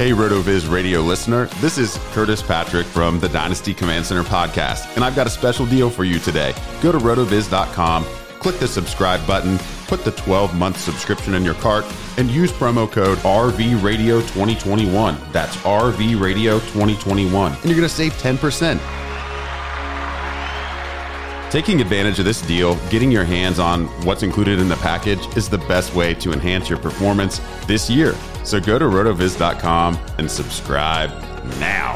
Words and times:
Hey, 0.00 0.12
RotoViz 0.12 0.72
radio 0.72 1.02
listener. 1.02 1.44
This 1.60 1.76
is 1.76 1.98
Curtis 2.12 2.42
Patrick 2.42 2.86
from 2.86 3.20
the 3.20 3.28
Dynasty 3.28 3.74
Command 3.74 4.06
Center 4.06 4.22
podcast, 4.22 4.96
and 4.96 5.04
I've 5.04 5.14
got 5.14 5.26
a 5.26 5.30
special 5.30 5.66
deal 5.66 5.90
for 5.90 6.04
you 6.04 6.18
today. 6.18 6.54
Go 6.80 6.90
to 6.90 6.96
rotoviz.com, 6.96 8.06
click 8.38 8.58
the 8.58 8.66
subscribe 8.66 9.26
button, 9.26 9.58
put 9.88 10.02
the 10.02 10.12
12 10.12 10.56
month 10.56 10.80
subscription 10.80 11.34
in 11.34 11.44
your 11.44 11.52
cart, 11.52 11.84
and 12.16 12.30
use 12.30 12.50
promo 12.50 12.90
code 12.90 13.18
RVRadio2021. 13.18 15.32
That's 15.32 15.54
RVRadio2021, 15.56 17.60
and 17.60 17.64
you're 17.66 17.76
going 17.76 17.82
to 17.82 17.88
save 17.90 18.14
10%. 18.14 18.80
Taking 21.50 21.82
advantage 21.82 22.18
of 22.18 22.24
this 22.24 22.40
deal, 22.40 22.76
getting 22.88 23.12
your 23.12 23.24
hands 23.24 23.58
on 23.58 23.84
what's 24.06 24.22
included 24.22 24.60
in 24.60 24.70
the 24.70 24.76
package 24.76 25.20
is 25.36 25.50
the 25.50 25.58
best 25.58 25.94
way 25.94 26.14
to 26.14 26.32
enhance 26.32 26.70
your 26.70 26.78
performance 26.78 27.42
this 27.66 27.90
year. 27.90 28.14
So 28.42 28.58
go 28.58 28.78
to 28.78 28.86
rotoviz.com 28.86 29.98
and 30.18 30.30
subscribe 30.30 31.10
now. 31.60 31.94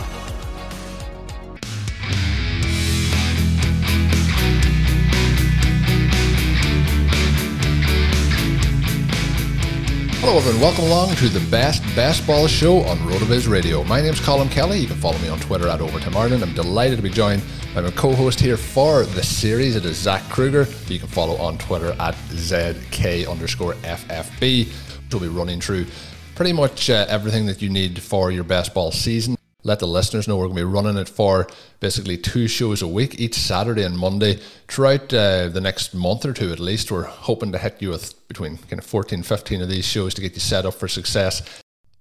Hello, 10.21 10.39
everyone. 10.39 10.61
Welcome 10.61 10.85
along 10.85 11.17
to 11.17 11.29
the 11.29 11.47
best 11.51 11.83
basketball 11.95 12.47
show 12.47 12.79
on 12.85 12.97
RotoViz 12.99 13.49
Radio. 13.49 13.85
My 13.85 14.01
name's 14.01 14.21
Colm 14.21 14.51
Kelly. 14.51 14.79
You 14.79 14.87
can 14.87 14.97
follow 14.97 15.19
me 15.19 15.29
on 15.29 15.39
Twitter 15.39 15.69
at 15.69 15.81
Overtime 15.81 16.17
Ireland. 16.17 16.43
I'm 16.43 16.55
delighted 16.55 16.97
to 16.97 17.03
be 17.03 17.11
joined 17.11 17.43
by 17.75 17.83
my 17.83 17.91
co-host 17.91 18.41
here 18.41 18.57
for 18.57 19.05
the 19.05 19.23
series. 19.23 19.77
It 19.77 19.85
is 19.85 19.97
Zach 19.97 20.23
Kruger. 20.31 20.67
You 20.87 20.99
can 20.99 21.09
follow 21.09 21.37
on 21.37 21.59
Twitter 21.59 21.95
at 22.01 22.15
ZK 22.31 23.29
underscore 23.31 23.75
FFB. 23.75 24.73
We'll 25.13 25.21
be 25.21 25.29
running 25.29 25.61
through 25.61 25.87
pretty 26.35 26.53
much 26.53 26.91
uh, 26.91 27.07
everything 27.09 27.47
that 27.47 27.63
you 27.63 27.69
need 27.69 28.03
for 28.03 28.31
your 28.31 28.45
best 28.45 28.75
ball 28.75 28.93
season 28.93 29.37
let 29.65 29.79
the 29.79 29.87
listeners 29.87 30.29
know 30.29 30.37
we're 30.37 30.45
going 30.45 30.59
to 30.59 30.67
be 30.67 30.73
running 30.73 30.99
it 30.99 31.09
for 31.09 31.49
basically 31.81 32.19
two 32.19 32.47
shows 32.47 32.83
a 32.83 32.89
week, 32.89 33.19
each 33.19 33.35
Saturday 33.35 33.83
and 33.83 33.99
Monday, 33.99 34.39
throughout 34.69 35.13
uh, 35.13 35.49
the 35.49 35.61
next 35.61 35.95
month 35.95 36.25
or 36.25 36.35
two 36.35 36.53
at 36.53 36.61
least. 36.61 36.93
We're 36.93 37.05
hoping 37.05 37.51
to 37.53 37.59
hit 37.59 37.81
you 37.81 37.89
with 37.89 38.29
between 38.29 38.59
kind 38.59 38.79
of 38.79 38.85
14, 38.85 39.23
15 39.23 39.63
of 39.63 39.69
these 39.69 39.87
shows 39.87 40.15
to 40.15 40.21
get 40.21 40.35
you 40.35 40.41
set 40.41 40.67
up 40.67 40.75
for 40.75 40.87
success. 40.87 41.43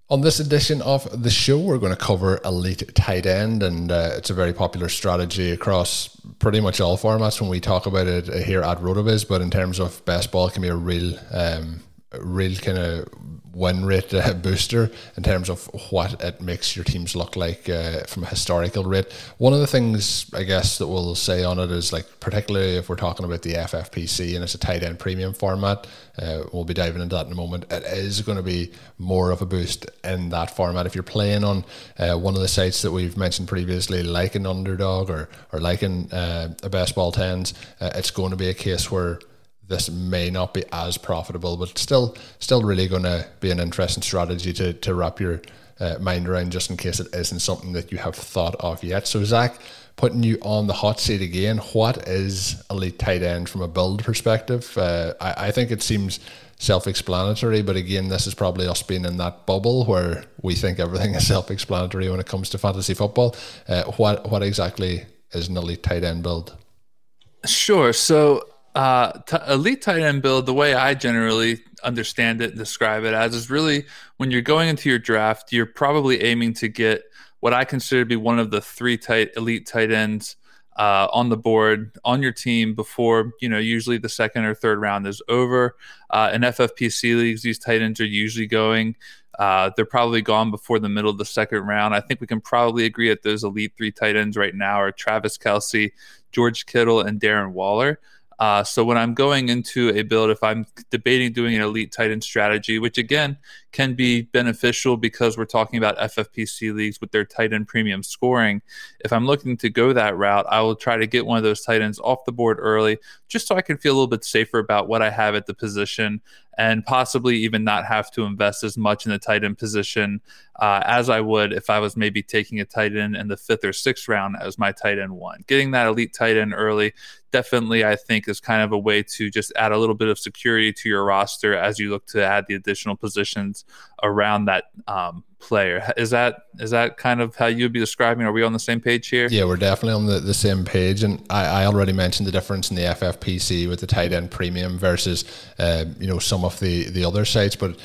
On 0.09 0.19
this 0.21 0.41
edition 0.41 0.81
of 0.81 1.23
the 1.23 1.29
show, 1.29 1.57
we're 1.57 1.77
going 1.77 1.95
to 1.95 1.97
cover 1.97 2.39
elite 2.43 2.93
tight 2.93 3.25
end, 3.25 3.63
and 3.63 3.89
uh, 3.89 4.11
it's 4.17 4.29
a 4.29 4.33
very 4.33 4.53
popular 4.53 4.89
strategy 4.89 5.49
across 5.51 6.09
pretty 6.39 6.59
much 6.59 6.81
all 6.81 6.97
formats 6.97 7.39
when 7.39 7.49
we 7.49 7.61
talk 7.61 7.85
about 7.85 8.07
it 8.07 8.27
here 8.45 8.61
at 8.61 8.77
Rotoviz. 8.79 9.27
But 9.27 9.41
in 9.41 9.49
terms 9.49 9.79
of 9.79 10.03
best 10.03 10.31
ball, 10.31 10.47
it 10.47 10.53
can 10.53 10.61
be 10.61 10.67
a 10.67 10.75
real, 10.75 11.17
um, 11.31 11.79
real 12.19 12.55
kind 12.57 12.77
of 12.77 13.07
win 13.53 13.85
rate 13.85 14.13
uh, 14.13 14.33
booster 14.33 14.89
in 15.15 15.23
terms 15.23 15.49
of 15.49 15.65
what 15.91 16.21
it 16.23 16.41
makes 16.41 16.75
your 16.75 16.83
teams 16.83 17.15
look 17.15 17.35
like 17.35 17.69
uh, 17.69 18.03
from 18.03 18.23
a 18.23 18.27
historical 18.27 18.83
rate. 18.83 19.11
One 19.37 19.53
of 19.53 19.59
the 19.59 19.67
things 19.67 20.29
I 20.33 20.43
guess 20.43 20.77
that 20.79 20.87
we'll 20.87 21.15
say 21.15 21.43
on 21.43 21.59
it 21.59 21.71
is 21.71 21.93
like 21.93 22.19
particularly 22.19 22.77
if 22.77 22.89
we're 22.89 22.95
talking 22.95 23.25
about 23.25 23.43
the 23.43 23.53
FFPC 23.53 24.35
and 24.35 24.43
it's 24.43 24.55
a 24.55 24.57
tight 24.57 24.83
end 24.83 24.99
premium 24.99 25.33
format, 25.33 25.87
uh, 26.17 26.43
we'll 26.51 26.65
be 26.65 26.73
diving 26.73 27.01
into 27.01 27.15
that 27.15 27.27
in 27.27 27.31
a 27.31 27.35
moment. 27.35 27.65
It 27.71 27.83
is 27.83 28.21
going 28.21 28.37
to 28.37 28.43
be 28.43 28.71
more 28.97 29.31
of 29.31 29.41
a 29.41 29.45
boost 29.45 29.85
in 30.03 30.29
that 30.29 30.55
format. 30.55 30.85
If 30.85 30.95
you're 30.95 31.03
playing 31.03 31.43
on 31.43 31.65
uh, 31.97 32.15
one 32.15 32.35
of 32.35 32.41
the 32.41 32.47
sites 32.47 32.81
that 32.81 32.91
we've 32.91 33.17
mentioned 33.17 33.47
previously, 33.47 34.03
like 34.03 34.35
an 34.35 34.45
underdog 34.45 35.09
or 35.09 35.29
or 35.51 35.59
like 35.59 35.81
an 35.83 36.11
uh, 36.11 36.53
a 36.63 36.69
best 36.69 36.95
ball 36.95 37.11
tens, 37.11 37.53
uh, 37.79 37.91
it's 37.95 38.11
going 38.11 38.31
to 38.31 38.37
be 38.37 38.49
a 38.49 38.53
case 38.53 38.89
where 38.91 39.19
this 39.73 39.89
may 39.89 40.29
not 40.29 40.53
be 40.53 40.63
as 40.71 40.97
profitable, 40.97 41.57
but 41.57 41.77
still, 41.77 42.15
still 42.39 42.61
really 42.61 42.87
going 42.87 43.03
to 43.03 43.27
be 43.39 43.49
an 43.49 43.59
interesting 43.59 44.03
strategy 44.03 44.53
to, 44.53 44.73
to 44.73 44.93
wrap 44.93 45.19
your 45.19 45.41
uh, 45.79 45.95
mind 45.99 46.29
around 46.29 46.51
just 46.51 46.69
in 46.69 46.77
case 46.77 46.99
it 46.99 47.13
isn't 47.13 47.39
something 47.39 47.73
that 47.73 47.91
you 47.91 47.97
have 47.97 48.15
thought 48.15 48.55
of 48.59 48.83
yet. 48.83 49.07
So, 49.07 49.23
Zach, 49.23 49.59
putting 49.95 50.21
you 50.21 50.37
on 50.43 50.67
the 50.67 50.73
hot 50.73 50.99
seat 50.99 51.21
again, 51.21 51.57
what 51.73 52.07
is 52.07 52.63
elite 52.69 52.99
tight 52.99 53.23
end 53.23 53.49
from 53.49 53.61
a 53.61 53.67
build 53.67 54.03
perspective? 54.03 54.77
Uh, 54.77 55.15
I, 55.19 55.47
I 55.47 55.51
think 55.51 55.71
it 55.71 55.81
seems 55.81 56.19
self 56.59 56.85
explanatory, 56.85 57.63
but 57.63 57.75
again, 57.75 58.09
this 58.09 58.27
is 58.27 58.35
probably 58.35 58.67
us 58.67 58.83
being 58.83 59.05
in 59.05 59.17
that 59.17 59.47
bubble 59.47 59.85
where 59.85 60.23
we 60.43 60.53
think 60.53 60.79
everything 60.79 61.15
is 61.15 61.25
self 61.35 61.49
explanatory 61.49 62.09
when 62.09 62.19
it 62.19 62.27
comes 62.27 62.49
to 62.51 62.59
fantasy 62.59 62.93
football. 62.93 63.35
Uh, 63.67 63.83
what, 63.97 64.29
what 64.29 64.43
exactly 64.43 65.05
is 65.31 65.47
an 65.47 65.57
elite 65.57 65.81
tight 65.81 66.03
end 66.03 66.21
build? 66.21 66.55
Sure. 67.45 67.91
So 67.91 68.47
uh, 68.75 69.11
t- 69.27 69.37
elite 69.47 69.81
tight 69.81 70.01
end 70.01 70.21
build, 70.21 70.45
the 70.45 70.53
way 70.53 70.73
I 70.73 70.93
generally 70.93 71.61
understand 71.83 72.41
it 72.41 72.51
and 72.51 72.59
describe 72.59 73.03
it 73.03 73.13
as, 73.13 73.35
is 73.35 73.49
really 73.49 73.85
when 74.17 74.31
you're 74.31 74.41
going 74.41 74.69
into 74.69 74.89
your 74.89 74.99
draft, 74.99 75.51
you're 75.51 75.65
probably 75.65 76.23
aiming 76.23 76.53
to 76.55 76.67
get 76.67 77.03
what 77.39 77.53
I 77.53 77.65
consider 77.65 78.01
to 78.01 78.05
be 78.05 78.15
one 78.15 78.39
of 78.39 78.51
the 78.51 78.61
three 78.61 78.97
tight 78.97 79.31
elite 79.35 79.67
tight 79.67 79.91
ends 79.91 80.37
uh, 80.77 81.07
on 81.11 81.29
the 81.29 81.37
board 81.37 81.97
on 82.03 82.21
your 82.21 82.31
team 82.31 82.73
before 82.73 83.33
you 83.41 83.49
know 83.49 83.59
usually 83.59 83.97
the 83.97 84.09
second 84.09 84.45
or 84.45 84.55
third 84.55 84.79
round 84.79 85.05
is 85.05 85.21
over. 85.27 85.75
Uh, 86.09 86.31
in 86.33 86.41
FFPC 86.41 87.17
leagues, 87.17 87.43
these 87.43 87.59
tight 87.59 87.81
ends 87.81 87.99
are 87.99 88.05
usually 88.05 88.47
going. 88.47 88.95
Uh, 89.37 89.71
they're 89.75 89.85
probably 89.85 90.21
gone 90.21 90.51
before 90.51 90.79
the 90.79 90.89
middle 90.89 91.09
of 91.09 91.17
the 91.17 91.25
second 91.25 91.59
round. 91.63 91.95
I 91.95 92.01
think 92.01 92.21
we 92.21 92.27
can 92.27 92.39
probably 92.39 92.85
agree 92.85 93.09
that 93.09 93.23
those 93.23 93.43
elite 93.43 93.73
three 93.75 93.91
tight 93.91 94.15
ends 94.15 94.37
right 94.37 94.53
now 94.53 94.75
are 94.75 94.91
Travis 94.91 95.37
Kelce, 95.37 95.91
George 96.31 96.65
Kittle, 96.65 97.01
and 97.01 97.19
Darren 97.19 97.51
Waller. 97.51 97.99
Uh, 98.39 98.63
so 98.63 98.83
when 98.83 98.97
I'm 98.97 99.13
going 99.13 99.49
into 99.49 99.89
a 99.89 100.01
build, 100.01 100.29
if 100.29 100.41
I'm 100.43 100.65
debating 100.89 101.33
doing 101.33 101.55
an 101.55 101.61
elite 101.61 101.91
tight 101.91 102.11
end 102.11 102.23
strategy, 102.23 102.79
which 102.79 102.97
again 102.97 103.37
can 103.71 103.93
be 103.93 104.23
beneficial 104.23 104.97
because 104.97 105.37
we're 105.37 105.45
talking 105.45 105.77
about 105.77 105.97
FFPC 105.97 106.73
leagues 106.73 107.01
with 107.01 107.11
their 107.11 107.25
tight 107.25 107.53
end 107.53 107.67
premium 107.67 108.03
scoring. 108.03 108.61
If 109.03 109.11
I'm 109.11 109.25
looking 109.25 109.57
to 109.57 109.69
go 109.69 109.93
that 109.93 110.17
route, 110.17 110.45
I 110.49 110.61
will 110.61 110.75
try 110.75 110.97
to 110.97 111.07
get 111.07 111.25
one 111.25 111.37
of 111.37 111.43
those 111.43 111.61
tight 111.61 111.81
ends 111.81 111.99
off 111.99 112.25
the 112.25 112.31
board 112.31 112.57
early, 112.59 112.97
just 113.27 113.47
so 113.47 113.55
I 113.55 113.61
can 113.61 113.77
feel 113.77 113.93
a 113.93 113.95
little 113.95 114.07
bit 114.07 114.23
safer 114.23 114.59
about 114.59 114.87
what 114.87 115.01
I 115.01 115.09
have 115.09 115.35
at 115.35 115.45
the 115.45 115.53
position 115.53 116.21
and 116.57 116.85
possibly 116.85 117.35
even 117.37 117.63
not 117.63 117.85
have 117.85 118.11
to 118.11 118.23
invest 118.23 118.63
as 118.63 118.77
much 118.77 119.05
in 119.05 119.11
the 119.11 119.17
tight 119.17 119.43
end 119.43 119.57
position 119.57 120.21
uh, 120.59 120.81
as 120.85 121.09
I 121.09 121.19
would 121.19 121.51
if 121.51 121.69
I 121.69 121.79
was 121.79 121.97
maybe 121.97 122.21
taking 122.21 122.59
a 122.59 122.65
tight 122.65 122.95
end 122.95 123.15
in 123.15 123.27
the 123.27 123.37
fifth 123.37 123.63
or 123.63 123.73
sixth 123.73 124.07
round 124.07 124.35
as 124.39 124.59
my 124.59 124.71
tight 124.71 124.99
end 124.99 125.11
one. 125.11 125.43
Getting 125.47 125.71
that 125.71 125.87
elite 125.87 126.13
tight 126.13 126.37
end 126.37 126.53
early 126.55 126.93
definitely, 127.31 127.83
I 127.83 127.95
think, 127.95 128.29
is 128.29 128.39
kind 128.39 128.61
of 128.61 128.71
a 128.71 128.77
way 128.77 129.03
to 129.03 129.29
just 129.29 129.51
add 129.55 129.71
a 129.71 129.77
little 129.77 129.95
bit 129.95 130.07
of 130.07 130.19
security 130.19 130.71
to 130.71 130.87
your 130.87 131.03
roster 131.03 131.57
as 131.57 131.79
you 131.79 131.89
look 131.89 132.05
to 132.07 132.23
add 132.23 132.45
the 132.47 132.53
additional 132.53 132.95
positions 132.95 133.65
around 134.03 134.45
that 134.45 134.65
um, 134.87 135.23
player. 135.43 135.93
Is 135.97 136.09
that 136.11 136.45
is 136.59 136.71
that 136.71 136.97
kind 136.97 137.21
of 137.21 137.35
how 137.35 137.47
you'd 137.47 137.73
be 137.73 137.79
describing? 137.79 138.25
Are 138.25 138.31
we 138.31 138.43
on 138.43 138.53
the 138.53 138.59
same 138.59 138.79
page 138.79 139.09
here? 139.09 139.27
Yeah, 139.29 139.45
we're 139.45 139.57
definitely 139.57 139.93
on 139.93 140.05
the, 140.05 140.19
the 140.19 140.33
same 140.33 140.63
page. 140.65 141.03
And 141.03 141.23
I, 141.29 141.63
I 141.63 141.65
already 141.65 141.93
mentioned 141.93 142.27
the 142.27 142.31
difference 142.31 142.69
in 142.69 142.75
the 142.75 142.83
FFPC 142.83 143.67
with 143.69 143.81
the 143.81 143.87
tight 143.87 144.13
end 144.13 144.31
premium 144.31 144.77
versus 144.77 145.25
uh, 145.59 145.85
you 145.99 146.07
know 146.07 146.19
some 146.19 146.43
of 146.45 146.59
the 146.59 146.89
the 146.89 147.05
other 147.05 147.25
sites, 147.25 147.55
but 147.55 147.77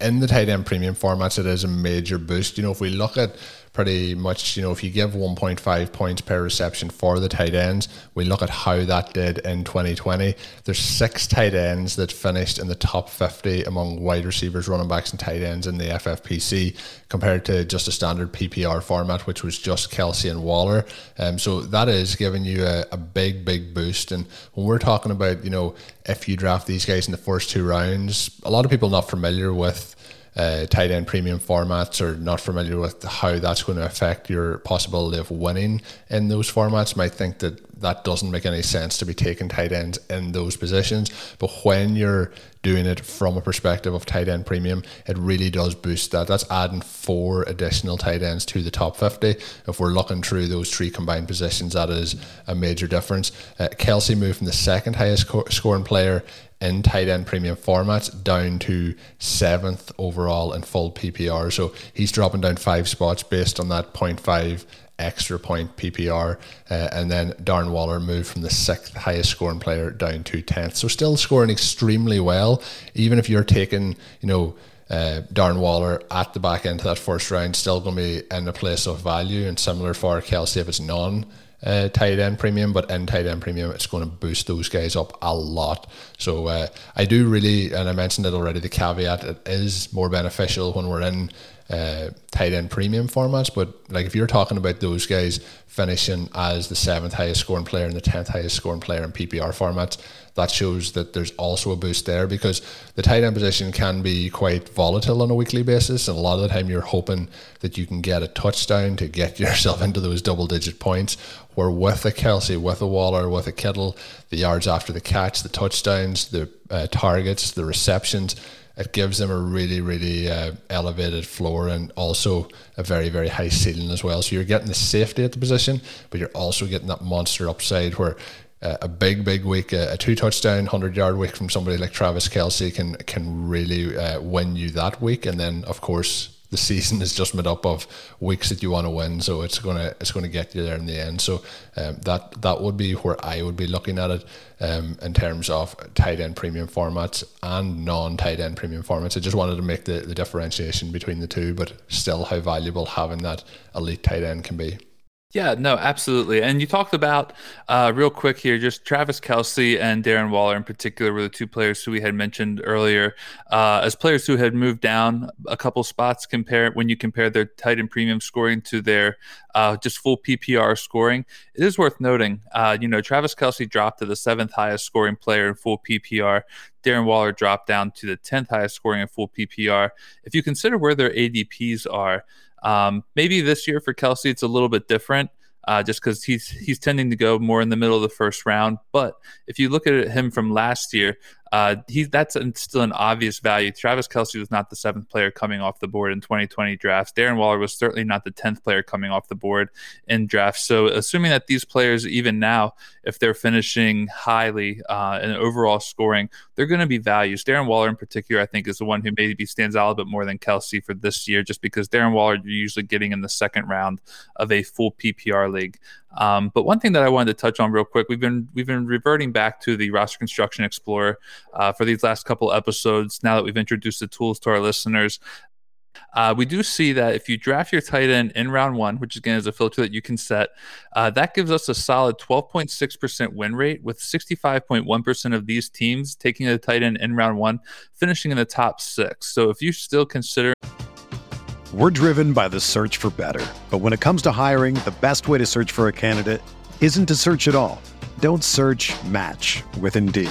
in 0.00 0.20
the 0.20 0.26
tight 0.26 0.48
end 0.48 0.66
premium 0.66 0.94
formats, 0.94 1.38
it 1.38 1.46
is 1.46 1.64
a 1.64 1.68
major 1.68 2.18
boost. 2.18 2.56
You 2.56 2.64
know, 2.64 2.72
if 2.72 2.80
we 2.80 2.90
look 2.90 3.16
at 3.16 3.36
pretty 3.72 4.14
much, 4.14 4.56
you 4.56 4.62
know, 4.62 4.70
if 4.70 4.84
you 4.84 4.90
give 4.90 5.12
1.5 5.12 5.92
points 5.92 6.20
per 6.20 6.42
reception 6.42 6.90
for 6.90 7.18
the 7.18 7.28
tight 7.28 7.54
ends, 7.54 7.88
we 8.14 8.24
look 8.24 8.42
at 8.42 8.50
how 8.50 8.84
that 8.84 9.14
did 9.14 9.38
in 9.38 9.64
2020. 9.64 10.34
There's 10.64 10.78
six 10.78 11.26
tight 11.26 11.54
ends 11.54 11.96
that 11.96 12.12
finished 12.12 12.58
in 12.58 12.68
the 12.68 12.74
top 12.74 13.08
50 13.08 13.64
among 13.64 14.02
wide 14.02 14.26
receivers, 14.26 14.68
running 14.68 14.88
backs, 14.88 15.10
and 15.10 15.18
tight 15.18 15.42
ends 15.42 15.66
in 15.66 15.78
the 15.78 15.86
FFPC 15.86 16.76
compared 17.08 17.46
to 17.46 17.64
just 17.64 17.88
a 17.88 17.92
standard 17.92 18.32
PPR 18.32 18.82
format, 18.82 19.26
which 19.26 19.42
was 19.42 19.58
just 19.58 19.90
Kelce 19.90 20.30
and 20.30 20.42
Waller. 20.42 20.84
Um, 21.18 21.38
so 21.38 21.62
that 21.62 21.88
is 21.88 22.14
giving 22.14 22.44
you 22.44 22.64
a, 22.66 22.84
a 22.92 22.98
big, 22.98 23.44
big 23.44 23.72
boost. 23.72 24.12
And 24.12 24.26
when 24.52 24.66
we're 24.66 24.78
talking 24.78 25.12
about, 25.12 25.44
you 25.44 25.50
know, 25.50 25.74
if 26.04 26.28
you 26.28 26.36
draft 26.36 26.66
these 26.66 26.84
guys 26.84 27.06
in 27.06 27.12
the 27.12 27.18
first 27.18 27.48
two 27.48 27.66
rounds, 27.66 28.38
a 28.44 28.50
lot 28.50 28.66
of 28.66 28.70
people 28.70 28.90
not 28.90 29.08
familiar 29.08 29.54
with 29.54 29.96
uh, 30.36 30.66
tight 30.66 30.90
end 30.90 31.06
premium 31.06 31.38
formats 31.38 32.00
or 32.00 32.16
not 32.16 32.40
familiar 32.40 32.78
with 32.78 33.02
how 33.04 33.38
that's 33.38 33.62
going 33.62 33.78
to 33.78 33.84
affect 33.84 34.30
your 34.30 34.58
possibility 34.58 35.18
of 35.18 35.30
winning 35.30 35.82
in 36.08 36.28
those 36.28 36.50
formats 36.50 36.96
might 36.96 37.12
think 37.12 37.38
that 37.38 37.60
that 37.82 38.04
doesn't 38.04 38.30
make 38.30 38.46
any 38.46 38.62
sense 38.62 38.96
to 38.96 39.04
be 39.04 39.12
taking 39.12 39.48
tight 39.48 39.72
ends 39.72 39.98
in 40.08 40.32
those 40.32 40.56
positions. 40.56 41.10
But 41.38 41.50
when 41.64 41.96
you're 41.96 42.32
doing 42.62 42.86
it 42.86 43.00
from 43.00 43.36
a 43.36 43.40
perspective 43.40 43.92
of 43.92 44.06
tight 44.06 44.28
end 44.28 44.46
premium, 44.46 44.84
it 45.06 45.18
really 45.18 45.50
does 45.50 45.74
boost 45.74 46.12
that. 46.12 46.28
That's 46.28 46.48
adding 46.50 46.80
four 46.80 47.42
additional 47.42 47.98
tight 47.98 48.22
ends 48.22 48.46
to 48.46 48.62
the 48.62 48.70
top 48.70 48.96
50. 48.96 49.34
If 49.66 49.80
we're 49.80 49.88
looking 49.88 50.22
through 50.22 50.46
those 50.46 50.70
three 50.70 50.90
combined 50.90 51.26
positions, 51.26 51.74
that 51.74 51.90
is 51.90 52.16
a 52.46 52.54
major 52.54 52.86
difference. 52.86 53.32
Uh, 53.58 53.68
Kelce 53.72 54.16
moved 54.16 54.38
from 54.38 54.46
the 54.46 54.52
second 54.52 54.96
highest 54.96 55.26
scoring 55.52 55.84
player 55.84 56.24
in 56.62 56.80
tight 56.80 57.08
end 57.08 57.26
premium 57.26 57.56
formats 57.56 58.22
down 58.22 58.58
to 58.60 58.94
seventh 59.18 59.90
overall 59.98 60.52
in 60.52 60.62
full 60.62 60.92
PPR. 60.92 61.52
So 61.52 61.74
he's 61.92 62.12
dropping 62.12 62.40
down 62.40 62.56
five 62.56 62.88
spots 62.88 63.24
based 63.24 63.58
on 63.58 63.68
that 63.70 63.92
0.5 63.92 64.64
extra 64.96 65.40
point 65.40 65.76
PPR. 65.76 66.38
Uh, 66.70 66.88
and 66.92 67.10
then 67.10 67.32
Darren 67.32 67.72
Waller 67.72 67.98
moved 67.98 68.28
from 68.28 68.42
the 68.42 68.50
sixth 68.50 68.94
highest 68.94 69.30
scoring 69.30 69.58
player 69.58 69.90
down 69.90 70.22
to 70.24 70.40
10th. 70.40 70.76
So 70.76 70.86
still 70.86 71.16
scoring 71.16 71.50
extremely 71.50 72.20
well, 72.20 72.62
even 72.94 73.18
if 73.18 73.28
you're 73.28 73.42
taking, 73.42 73.96
you 74.20 74.28
know, 74.28 74.54
uh, 74.88 75.22
Darren 75.32 75.58
Waller 75.58 76.02
at 76.12 76.32
the 76.32 76.40
back 76.40 76.64
end 76.64 76.78
of 76.80 76.84
that 76.84 76.98
first 76.98 77.30
round, 77.32 77.56
still 77.56 77.80
going 77.80 77.96
to 77.96 78.02
be 78.02 78.22
in 78.30 78.46
a 78.46 78.52
place 78.52 78.86
of 78.86 79.00
value 79.00 79.48
and 79.48 79.58
similar 79.58 79.94
for 79.94 80.20
Kelce 80.20 80.58
if 80.58 80.68
it's 80.68 80.80
non 80.80 81.26
uh, 81.64 81.88
tight 81.88 82.18
end 82.18 82.38
premium, 82.38 82.72
but 82.72 82.90
in 82.90 83.06
tight 83.06 83.26
end 83.26 83.42
premium, 83.42 83.70
it's 83.70 83.86
going 83.86 84.02
to 84.02 84.10
boost 84.10 84.46
those 84.46 84.68
guys 84.68 84.96
up 84.96 85.16
a 85.22 85.34
lot. 85.34 85.88
So 86.18 86.46
uh, 86.48 86.66
I 86.96 87.04
do 87.04 87.28
really, 87.28 87.72
and 87.72 87.88
I 87.88 87.92
mentioned 87.92 88.26
it 88.26 88.34
already, 88.34 88.60
the 88.60 88.68
caveat 88.68 89.24
it 89.24 89.38
is 89.46 89.92
more 89.92 90.08
beneficial 90.08 90.72
when 90.72 90.88
we're 90.88 91.02
in 91.02 91.30
uh, 91.72 92.10
tight 92.30 92.52
end 92.52 92.70
premium 92.70 93.08
formats. 93.08 93.52
But 93.52 93.90
like 93.90 94.06
if 94.06 94.14
you're 94.14 94.26
talking 94.26 94.58
about 94.58 94.80
those 94.80 95.06
guys 95.06 95.38
finishing 95.66 96.28
as 96.34 96.68
the 96.68 96.74
seventh 96.74 97.14
highest 97.14 97.40
scoring 97.40 97.64
player 97.64 97.86
and 97.86 97.94
the 97.94 98.00
tenth 98.00 98.28
highest 98.28 98.56
scoring 98.56 98.80
player 98.80 99.02
in 99.02 99.10
PPR 99.10 99.50
formats, 99.50 99.96
that 100.34 100.50
shows 100.50 100.92
that 100.92 101.14
there's 101.14 101.30
also 101.32 101.70
a 101.70 101.76
boost 101.76 102.04
there 102.04 102.26
because 102.26 102.60
the 102.94 103.02
tight 103.02 103.22
end 103.24 103.34
position 103.34 103.72
can 103.72 104.02
be 104.02 104.28
quite 104.28 104.68
volatile 104.68 105.22
on 105.22 105.30
a 105.30 105.34
weekly 105.34 105.62
basis. 105.62 106.08
And 106.08 106.16
a 106.16 106.20
lot 106.20 106.34
of 106.34 106.42
the 106.42 106.48
time 106.48 106.68
you're 106.68 106.82
hoping 106.82 107.28
that 107.60 107.78
you 107.78 107.86
can 107.86 108.02
get 108.02 108.22
a 108.22 108.28
touchdown 108.28 108.96
to 108.96 109.08
get 109.08 109.40
yourself 109.40 109.82
into 109.82 110.00
those 110.00 110.20
double 110.20 110.46
digit 110.46 110.78
points. 110.78 111.16
Where 111.54 111.70
with 111.70 112.04
a 112.06 112.12
Kelce, 112.12 112.60
with 112.60 112.80
a 112.80 112.86
Waller, 112.86 113.28
with 113.28 113.46
a 113.46 113.52
Kittle, 113.52 113.96
the 114.30 114.38
yards 114.38 114.66
after 114.66 114.92
the 114.92 115.02
catch, 115.02 115.42
the 115.42 115.50
touchdowns, 115.50 116.28
the 116.28 116.48
uh, 116.70 116.86
targets, 116.90 117.50
the 117.50 117.66
receptions, 117.66 118.36
it 118.76 118.92
gives 118.92 119.18
them 119.18 119.30
a 119.30 119.38
really, 119.38 119.80
really 119.80 120.30
uh, 120.30 120.52
elevated 120.70 121.26
floor 121.26 121.68
and 121.68 121.92
also 121.96 122.48
a 122.76 122.82
very, 122.82 123.08
very 123.08 123.28
high 123.28 123.48
ceiling 123.48 123.90
as 123.90 124.02
well. 124.02 124.22
So 124.22 124.34
you're 124.34 124.44
getting 124.44 124.68
the 124.68 124.74
safety 124.74 125.24
at 125.24 125.32
the 125.32 125.38
position, 125.38 125.80
but 126.10 126.20
you're 126.20 126.30
also 126.30 126.66
getting 126.66 126.88
that 126.88 127.02
monster 127.02 127.48
upside 127.48 127.94
where 127.94 128.16
a 128.62 128.88
big, 128.88 129.24
big 129.24 129.44
week, 129.44 129.72
a, 129.72 129.92
a 129.92 129.96
two 129.96 130.14
touchdown, 130.14 130.66
hundred 130.66 130.96
yard 130.96 131.18
week 131.18 131.34
from 131.34 131.50
somebody 131.50 131.76
like 131.76 131.90
Travis 131.90 132.28
Kelce 132.28 132.72
can 132.72 132.94
can 132.94 133.48
really 133.48 133.96
uh, 133.96 134.20
win 134.20 134.54
you 134.54 134.70
that 134.70 135.02
week, 135.02 135.26
and 135.26 135.38
then 135.38 135.64
of 135.64 135.80
course 135.80 136.31
the 136.52 136.58
season 136.58 137.00
is 137.00 137.14
just 137.14 137.34
made 137.34 137.46
up 137.46 137.64
of 137.64 137.86
weeks 138.20 138.50
that 138.50 138.62
you 138.62 138.70
want 138.70 138.86
to 138.86 138.90
win, 138.90 139.22
so 139.22 139.40
it's 139.40 139.58
gonna 139.58 139.94
it's 140.00 140.12
gonna 140.12 140.28
get 140.28 140.54
you 140.54 140.62
there 140.62 140.76
in 140.76 140.84
the 140.84 141.00
end. 141.00 141.20
So 141.20 141.42
um, 141.76 141.96
that 142.02 142.42
that 142.42 142.60
would 142.60 142.76
be 142.76 142.92
where 142.92 143.16
I 143.24 143.40
would 143.40 143.56
be 143.56 143.66
looking 143.66 143.98
at 143.98 144.10
it 144.10 144.24
um, 144.60 144.98
in 145.00 145.14
terms 145.14 145.48
of 145.48 145.74
tight 145.94 146.20
end 146.20 146.36
premium 146.36 146.68
formats 146.68 147.24
and 147.42 147.86
non 147.86 148.18
tight 148.18 148.38
end 148.38 148.58
premium 148.58 148.82
formats. 148.82 149.16
I 149.16 149.20
just 149.20 149.34
wanted 149.34 149.56
to 149.56 149.62
make 149.62 149.86
the, 149.86 150.00
the 150.00 150.14
differentiation 150.14 150.92
between 150.92 151.20
the 151.20 151.26
two, 151.26 151.54
but 151.54 151.72
still 151.88 152.24
how 152.24 152.40
valuable 152.40 152.84
having 152.84 153.22
that 153.22 153.42
elite 153.74 154.02
tight 154.02 154.22
end 154.22 154.44
can 154.44 154.58
be. 154.58 154.78
Yeah, 155.32 155.54
no, 155.58 155.76
absolutely. 155.78 156.42
And 156.42 156.60
you 156.60 156.66
talked 156.66 156.92
about 156.92 157.32
uh, 157.66 157.90
real 157.94 158.10
quick 158.10 158.36
here, 158.36 158.58
just 158.58 158.84
Travis 158.84 159.18
Kelce 159.18 159.80
and 159.80 160.04
Darren 160.04 160.28
Waller 160.28 160.54
in 160.56 160.62
particular 160.62 161.10
were 161.10 161.22
the 161.22 161.30
two 161.30 161.46
players 161.46 161.82
who 161.82 161.90
we 161.90 162.02
had 162.02 162.14
mentioned 162.14 162.60
earlier 162.62 163.14
uh, 163.50 163.80
as 163.82 163.94
players 163.94 164.26
who 164.26 164.36
had 164.36 164.54
moved 164.54 164.82
down 164.82 165.30
a 165.46 165.56
couple 165.56 165.82
spots. 165.84 166.26
Compare 166.26 166.72
when 166.72 166.90
you 166.90 166.98
compare 166.98 167.30
their 167.30 167.46
tight 167.46 167.78
end 167.78 167.90
premium 167.90 168.20
scoring 168.20 168.60
to 168.60 168.82
their 168.82 169.16
uh, 169.54 169.78
just 169.78 169.98
full 170.00 170.18
PPR 170.18 170.78
scoring. 170.78 171.24
It 171.54 171.64
is 171.64 171.78
worth 171.78 171.98
noting, 171.98 172.42
uh, 172.52 172.76
you 172.78 172.86
know, 172.86 173.00
Travis 173.00 173.34
Kelce 173.34 173.68
dropped 173.68 174.00
to 174.00 174.04
the 174.06 174.16
seventh 174.16 174.52
highest 174.52 174.84
scoring 174.84 175.16
player 175.16 175.48
in 175.48 175.54
full 175.54 175.78
PPR. 175.78 176.42
Darren 176.82 177.06
Waller 177.06 177.32
dropped 177.32 177.68
down 177.68 177.90
to 177.92 178.06
the 178.06 178.16
tenth 178.16 178.50
highest 178.50 178.74
scoring 178.74 179.00
in 179.00 179.08
full 179.08 179.28
PPR. 179.28 179.90
If 180.24 180.34
you 180.34 180.42
consider 180.42 180.76
where 180.76 180.94
their 180.94 181.10
ADPs 181.10 181.86
are. 181.90 182.26
Um, 182.62 183.04
maybe 183.16 183.40
this 183.40 183.66
year 183.66 183.80
for 183.80 183.94
Kelce, 183.94 184.26
it's 184.26 184.42
a 184.42 184.48
little 184.48 184.68
bit 184.68 184.88
different. 184.88 185.30
Uh, 185.68 185.80
just 185.80 186.00
because 186.00 186.24
he's 186.24 186.48
he's 186.48 186.80
tending 186.80 187.08
to 187.10 187.14
go 187.14 187.38
more 187.38 187.62
in 187.62 187.68
the 187.68 187.76
middle 187.76 187.94
of 187.94 188.02
the 188.02 188.08
first 188.08 188.44
round. 188.44 188.78
But 188.90 189.14
if 189.46 189.60
you 189.60 189.68
look 189.68 189.86
at 189.86 190.08
him 190.08 190.32
from 190.32 190.50
last 190.50 190.92
year, 190.92 191.18
uh, 191.52 191.76
that's 192.10 192.34
an, 192.34 192.54
still 192.54 192.80
an 192.80 192.92
obvious 192.92 193.38
value. 193.38 193.70
Travis 193.70 194.08
Kelce 194.08 194.38
was 194.38 194.50
not 194.50 194.70
the 194.70 194.76
seventh 194.76 195.10
player 195.10 195.30
coming 195.30 195.60
off 195.60 195.80
the 195.80 195.86
board 195.86 196.10
in 196.10 196.22
2020 196.22 196.76
drafts. 196.76 197.12
Darren 197.12 197.36
Waller 197.36 197.58
was 197.58 197.74
certainly 197.74 198.04
not 198.04 198.24
the 198.24 198.30
tenth 198.30 198.64
player 198.64 198.82
coming 198.82 199.10
off 199.10 199.28
the 199.28 199.34
board 199.34 199.68
in 200.08 200.26
drafts. 200.26 200.62
So, 200.62 200.86
assuming 200.86 201.30
that 201.30 201.48
these 201.48 201.66
players, 201.66 202.06
even 202.06 202.38
now, 202.38 202.72
if 203.04 203.18
they're 203.18 203.34
finishing 203.34 204.06
highly 204.06 204.80
uh, 204.88 205.20
in 205.22 205.32
overall 205.32 205.78
scoring, 205.78 206.30
they're 206.54 206.64
going 206.64 206.80
to 206.80 206.86
be 206.86 206.96
values. 206.96 207.44
Darren 207.44 207.66
Waller, 207.66 207.90
in 207.90 207.96
particular, 207.96 208.40
I 208.40 208.46
think, 208.46 208.66
is 208.66 208.78
the 208.78 208.86
one 208.86 209.02
who 209.02 209.10
maybe 209.14 209.44
stands 209.44 209.76
out 209.76 209.90
a 209.90 209.94
bit 209.96 210.06
more 210.06 210.24
than 210.24 210.38
Kelce 210.38 210.82
for 210.82 210.94
this 210.94 211.28
year, 211.28 211.42
just 211.42 211.60
because 211.60 211.86
Darren 211.86 212.12
Waller 212.12 212.36
you're 212.36 212.46
usually 212.46 212.84
getting 212.84 213.12
in 213.12 213.20
the 213.20 213.28
second 213.28 213.68
round 213.68 214.00
of 214.36 214.50
a 214.50 214.62
full 214.62 214.92
PPR 214.92 215.52
league. 215.52 215.78
Um, 216.16 216.50
but 216.52 216.64
one 216.64 216.78
thing 216.78 216.92
that 216.92 217.02
I 217.02 217.08
wanted 217.08 217.36
to 217.36 217.40
touch 217.40 217.58
on 217.58 217.72
real 217.72 217.84
quick, 217.84 218.08
we've 218.08 218.20
been 218.20 218.48
we've 218.54 218.66
been 218.66 218.86
reverting 218.86 219.32
back 219.32 219.60
to 219.62 219.76
the 219.76 219.90
roster 219.90 220.18
construction 220.18 220.64
explorer 220.64 221.18
uh, 221.54 221.72
for 221.72 221.84
these 221.84 222.02
last 222.02 222.24
couple 222.24 222.52
episodes. 222.52 223.20
Now 223.22 223.36
that 223.36 223.44
we've 223.44 223.56
introduced 223.56 224.00
the 224.00 224.06
tools 224.06 224.38
to 224.40 224.50
our 224.50 224.60
listeners, 224.60 225.18
uh, 226.14 226.34
we 226.36 226.44
do 226.44 226.62
see 226.62 226.92
that 226.92 227.14
if 227.14 227.28
you 227.28 227.36
draft 227.36 227.72
your 227.72 227.80
tight 227.80 228.10
end 228.10 228.32
in 228.32 228.50
round 228.50 228.76
one, 228.76 228.98
which 228.98 229.16
again 229.16 229.36
is 229.36 229.46
a 229.46 229.52
filter 229.52 229.80
that 229.80 229.92
you 229.92 230.02
can 230.02 230.16
set, 230.16 230.50
uh, 230.94 231.10
that 231.10 231.34
gives 231.34 231.50
us 231.50 231.68
a 231.68 231.74
solid 231.74 232.18
12.6% 232.18 233.32
win 233.32 233.54
rate, 233.54 233.82
with 233.82 233.98
65.1% 233.98 235.34
of 235.34 235.46
these 235.46 235.68
teams 235.68 236.14
taking 236.14 236.48
a 236.48 236.58
tight 236.58 236.82
end 236.82 236.98
in 236.98 237.14
round 237.14 237.38
one, 237.38 237.60
finishing 237.94 238.30
in 238.30 238.36
the 238.36 238.44
top 238.44 238.80
six. 238.80 239.28
So 239.34 239.50
if 239.50 239.62
you 239.62 239.72
still 239.72 240.06
consider 240.06 240.52
we're 241.72 241.90
driven 241.90 242.34
by 242.34 242.48
the 242.48 242.60
search 242.60 242.98
for 242.98 243.08
better. 243.08 243.46
But 243.70 243.78
when 243.78 243.94
it 243.94 244.00
comes 244.00 244.20
to 244.22 244.30
hiring, 244.30 244.74
the 244.74 244.94
best 245.00 245.26
way 245.26 245.38
to 245.38 245.46
search 245.46 245.72
for 245.72 245.88
a 245.88 245.92
candidate 245.92 246.42
isn't 246.82 247.06
to 247.06 247.14
search 247.14 247.48
at 247.48 247.54
all. 247.54 247.80
Don't 248.20 248.44
search, 248.44 248.92
match 249.04 249.62
with 249.80 249.96
Indeed. 249.96 250.30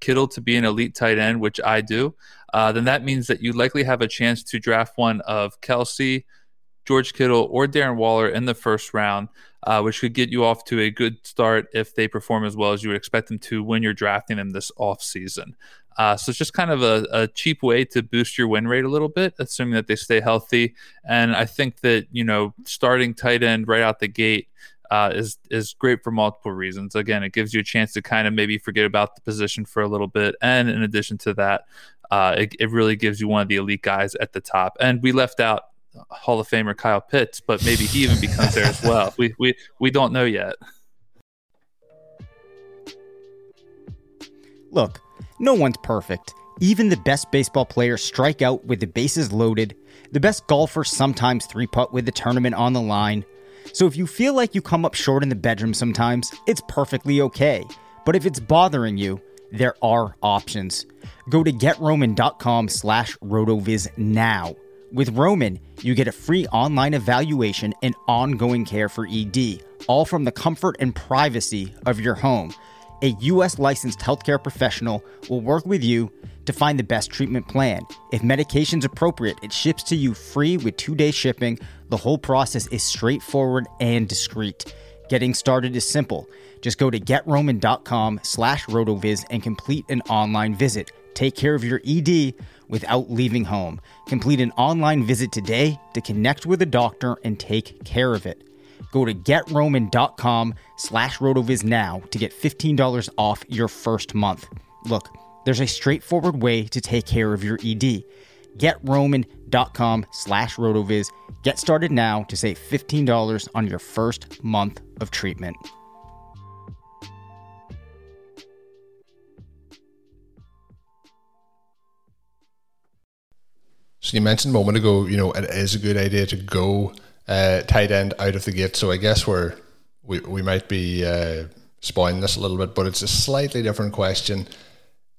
Kittle 0.00 0.28
to 0.28 0.40
be 0.40 0.56
an 0.56 0.64
elite 0.64 0.94
tight 0.94 1.18
end, 1.18 1.40
which 1.40 1.60
I 1.64 1.80
do, 1.80 2.14
uh, 2.54 2.72
then 2.72 2.84
that 2.84 3.04
means 3.04 3.26
that 3.26 3.42
you 3.42 3.52
likely 3.52 3.82
have 3.84 4.00
a 4.00 4.08
chance 4.08 4.42
to 4.44 4.58
draft 4.58 4.96
one 4.96 5.20
of 5.22 5.60
Kelce, 5.60 6.24
George 6.86 7.12
Kittle, 7.12 7.48
or 7.50 7.66
Darren 7.66 7.96
Waller 7.96 8.28
in 8.28 8.44
the 8.44 8.54
first 8.54 8.94
round, 8.94 9.28
uh, 9.64 9.82
which 9.82 10.00
could 10.00 10.14
get 10.14 10.30
you 10.30 10.44
off 10.44 10.64
to 10.66 10.80
a 10.80 10.90
good 10.90 11.26
start 11.26 11.68
if 11.74 11.94
they 11.94 12.08
perform 12.08 12.44
as 12.44 12.56
well 12.56 12.72
as 12.72 12.82
you 12.82 12.88
would 12.90 12.96
expect 12.96 13.28
them 13.28 13.38
to 13.40 13.62
when 13.62 13.82
you're 13.82 13.94
drafting 13.94 14.36
them 14.36 14.50
this 14.50 14.70
offseason. 14.78 15.52
Uh, 15.98 16.16
so 16.16 16.30
it's 16.30 16.38
just 16.38 16.52
kind 16.52 16.70
of 16.70 16.80
a, 16.80 17.06
a, 17.10 17.26
cheap 17.26 17.60
way 17.60 17.84
to 17.84 18.04
boost 18.04 18.38
your 18.38 18.46
win 18.46 18.68
rate 18.68 18.84
a 18.84 18.88
little 18.88 19.08
bit, 19.08 19.34
assuming 19.40 19.74
that 19.74 19.88
they 19.88 19.96
stay 19.96 20.20
healthy. 20.20 20.76
And 21.04 21.34
I 21.34 21.44
think 21.44 21.80
that 21.80 22.06
you 22.12 22.22
know 22.22 22.54
starting 22.64 23.14
tight 23.14 23.42
end 23.42 23.66
right 23.66 23.82
out 23.82 23.98
the 23.98 24.06
gate 24.06 24.48
uh, 24.90 25.12
is 25.14 25.38
is 25.50 25.74
great 25.74 26.02
for 26.02 26.10
multiple 26.10 26.52
reasons. 26.52 26.94
Again, 26.94 27.22
it 27.22 27.32
gives 27.32 27.52
you 27.52 27.60
a 27.60 27.64
chance 27.64 27.92
to 27.92 28.02
kind 28.02 28.26
of 28.26 28.34
maybe 28.34 28.58
forget 28.58 28.84
about 28.84 29.14
the 29.14 29.20
position 29.20 29.64
for 29.64 29.82
a 29.82 29.88
little 29.88 30.06
bit, 30.06 30.34
and 30.40 30.68
in 30.68 30.82
addition 30.82 31.18
to 31.18 31.34
that, 31.34 31.64
uh, 32.10 32.34
it, 32.38 32.54
it 32.58 32.70
really 32.70 32.96
gives 32.96 33.20
you 33.20 33.28
one 33.28 33.42
of 33.42 33.48
the 33.48 33.56
elite 33.56 33.82
guys 33.82 34.14
at 34.16 34.32
the 34.32 34.40
top. 34.40 34.76
And 34.80 35.02
we 35.02 35.12
left 35.12 35.40
out 35.40 35.64
Hall 36.10 36.40
of 36.40 36.48
Famer 36.48 36.76
Kyle 36.76 37.00
Pitts, 37.00 37.40
but 37.40 37.64
maybe 37.64 37.84
he 37.84 38.04
even 38.04 38.20
becomes 38.20 38.54
there 38.54 38.64
as 38.64 38.82
well. 38.82 39.14
We 39.18 39.34
we 39.38 39.54
we 39.78 39.90
don't 39.90 40.12
know 40.12 40.24
yet. 40.24 40.54
Look, 44.70 45.00
no 45.40 45.54
one's 45.54 45.78
perfect. 45.82 46.34
Even 46.60 46.88
the 46.88 46.96
best 46.96 47.30
baseball 47.30 47.64
players 47.64 48.02
strike 48.02 48.42
out 48.42 48.64
with 48.64 48.80
the 48.80 48.86
bases 48.86 49.32
loaded. 49.32 49.76
The 50.12 50.20
best 50.20 50.46
golfers 50.46 50.90
sometimes 50.90 51.46
three 51.46 51.66
putt 51.66 51.92
with 51.92 52.04
the 52.04 52.12
tournament 52.12 52.54
on 52.54 52.72
the 52.72 52.80
line. 52.80 53.24
So 53.72 53.86
if 53.86 53.96
you 53.96 54.06
feel 54.06 54.34
like 54.34 54.54
you 54.54 54.62
come 54.62 54.84
up 54.84 54.94
short 54.94 55.22
in 55.22 55.28
the 55.28 55.34
bedroom 55.34 55.74
sometimes, 55.74 56.32
it's 56.46 56.62
perfectly 56.68 57.20
okay. 57.22 57.64
But 58.04 58.16
if 58.16 58.26
it's 58.26 58.40
bothering 58.40 58.96
you, 58.96 59.20
there 59.50 59.74
are 59.82 60.16
options. 60.22 60.86
Go 61.28 61.42
to 61.42 61.52
getroman.com 61.52 62.68
slash 62.68 63.16
rotoviz 63.18 63.88
now. 63.96 64.56
With 64.92 65.10
Roman, 65.10 65.60
you 65.82 65.94
get 65.94 66.08
a 66.08 66.12
free 66.12 66.46
online 66.46 66.94
evaluation 66.94 67.74
and 67.82 67.94
ongoing 68.06 68.64
care 68.64 68.88
for 68.88 69.06
ED, 69.06 69.62
all 69.86 70.06
from 70.06 70.24
the 70.24 70.32
comfort 70.32 70.76
and 70.80 70.94
privacy 70.94 71.74
of 71.84 72.00
your 72.00 72.14
home. 72.14 72.54
A 73.02 73.08
U.S. 73.20 73.58
licensed 73.58 74.00
healthcare 74.00 74.42
professional 74.42 75.04
will 75.28 75.40
work 75.40 75.64
with 75.66 75.84
you 75.84 76.10
to 76.46 76.52
find 76.52 76.78
the 76.78 76.84
best 76.84 77.10
treatment 77.10 77.46
plan. 77.46 77.82
If 78.10 78.22
medication's 78.22 78.84
appropriate, 78.84 79.38
it 79.42 79.52
ships 79.52 79.82
to 79.84 79.96
you 79.96 80.14
free 80.14 80.56
with 80.56 80.76
two 80.78 80.94
day 80.94 81.10
shipping. 81.10 81.58
The 81.88 81.96
whole 81.96 82.18
process 82.18 82.66
is 82.68 82.82
straightforward 82.82 83.66
and 83.80 84.08
discreet. 84.08 84.74
Getting 85.08 85.34
started 85.34 85.74
is 85.74 85.88
simple. 85.88 86.28
Just 86.60 86.78
go 86.78 86.90
to 86.90 87.00
getroman.com 87.00 88.20
slash 88.22 88.66
rotoviz 88.66 89.24
and 89.30 89.42
complete 89.42 89.86
an 89.88 90.02
online 90.02 90.54
visit. 90.54 90.92
Take 91.14 91.34
care 91.34 91.54
of 91.54 91.64
your 91.64 91.80
ED 91.86 92.34
without 92.68 93.10
leaving 93.10 93.44
home. 93.44 93.80
Complete 94.06 94.40
an 94.40 94.52
online 94.52 95.04
visit 95.04 95.32
today 95.32 95.80
to 95.94 96.00
connect 96.00 96.46
with 96.46 96.60
a 96.62 96.66
doctor 96.66 97.16
and 97.24 97.40
take 97.40 97.84
care 97.84 98.14
of 98.14 98.26
it. 98.26 98.44
Go 98.92 99.04
to 99.04 99.14
getroman.com 99.14 100.54
slash 100.76 101.18
rotoviz 101.18 101.64
now 101.64 102.02
to 102.10 102.18
get 102.18 102.32
$15 102.32 103.08
off 103.18 103.42
your 103.48 103.68
first 103.68 104.14
month. 104.14 104.46
Look, 104.84 105.08
there's 105.44 105.60
a 105.60 105.66
straightforward 105.66 106.42
way 106.42 106.64
to 106.64 106.80
take 106.80 107.06
care 107.06 107.32
of 107.32 107.42
your 107.42 107.58
ED. 107.64 108.04
GetRoman.com 108.58 110.06
slash 110.10 110.56
rotoviz. 110.56 111.10
Get 111.42 111.58
started 111.58 111.92
now 111.92 112.24
to 112.24 112.36
save 112.36 112.58
$15 112.58 113.48
on 113.54 113.66
your 113.66 113.78
first 113.78 114.42
month 114.42 114.80
of 115.00 115.10
treatment. 115.10 115.56
So 124.00 124.16
you 124.16 124.22
mentioned 124.22 124.54
a 124.54 124.58
moment 124.58 124.78
ago, 124.78 125.06
you 125.06 125.16
know, 125.16 125.32
it 125.32 125.44
is 125.44 125.74
a 125.74 125.78
good 125.78 125.96
idea 125.96 126.24
to 126.26 126.36
go 126.36 126.94
uh, 127.28 127.60
tight 127.62 127.90
end 127.90 128.14
out 128.18 128.34
of 128.34 128.44
the 128.44 128.52
gate. 128.52 128.74
So 128.74 128.90
I 128.90 128.96
guess 128.96 129.26
we're 129.26 129.54
we, 130.02 130.20
we 130.20 130.40
might 130.40 130.66
be 130.66 131.04
uh, 131.04 131.44
spoiling 131.80 132.20
this 132.20 132.36
a 132.36 132.40
little 132.40 132.56
bit, 132.56 132.74
but 132.74 132.86
it's 132.86 133.02
a 133.02 133.08
slightly 133.08 133.62
different 133.62 133.92
question. 133.92 134.48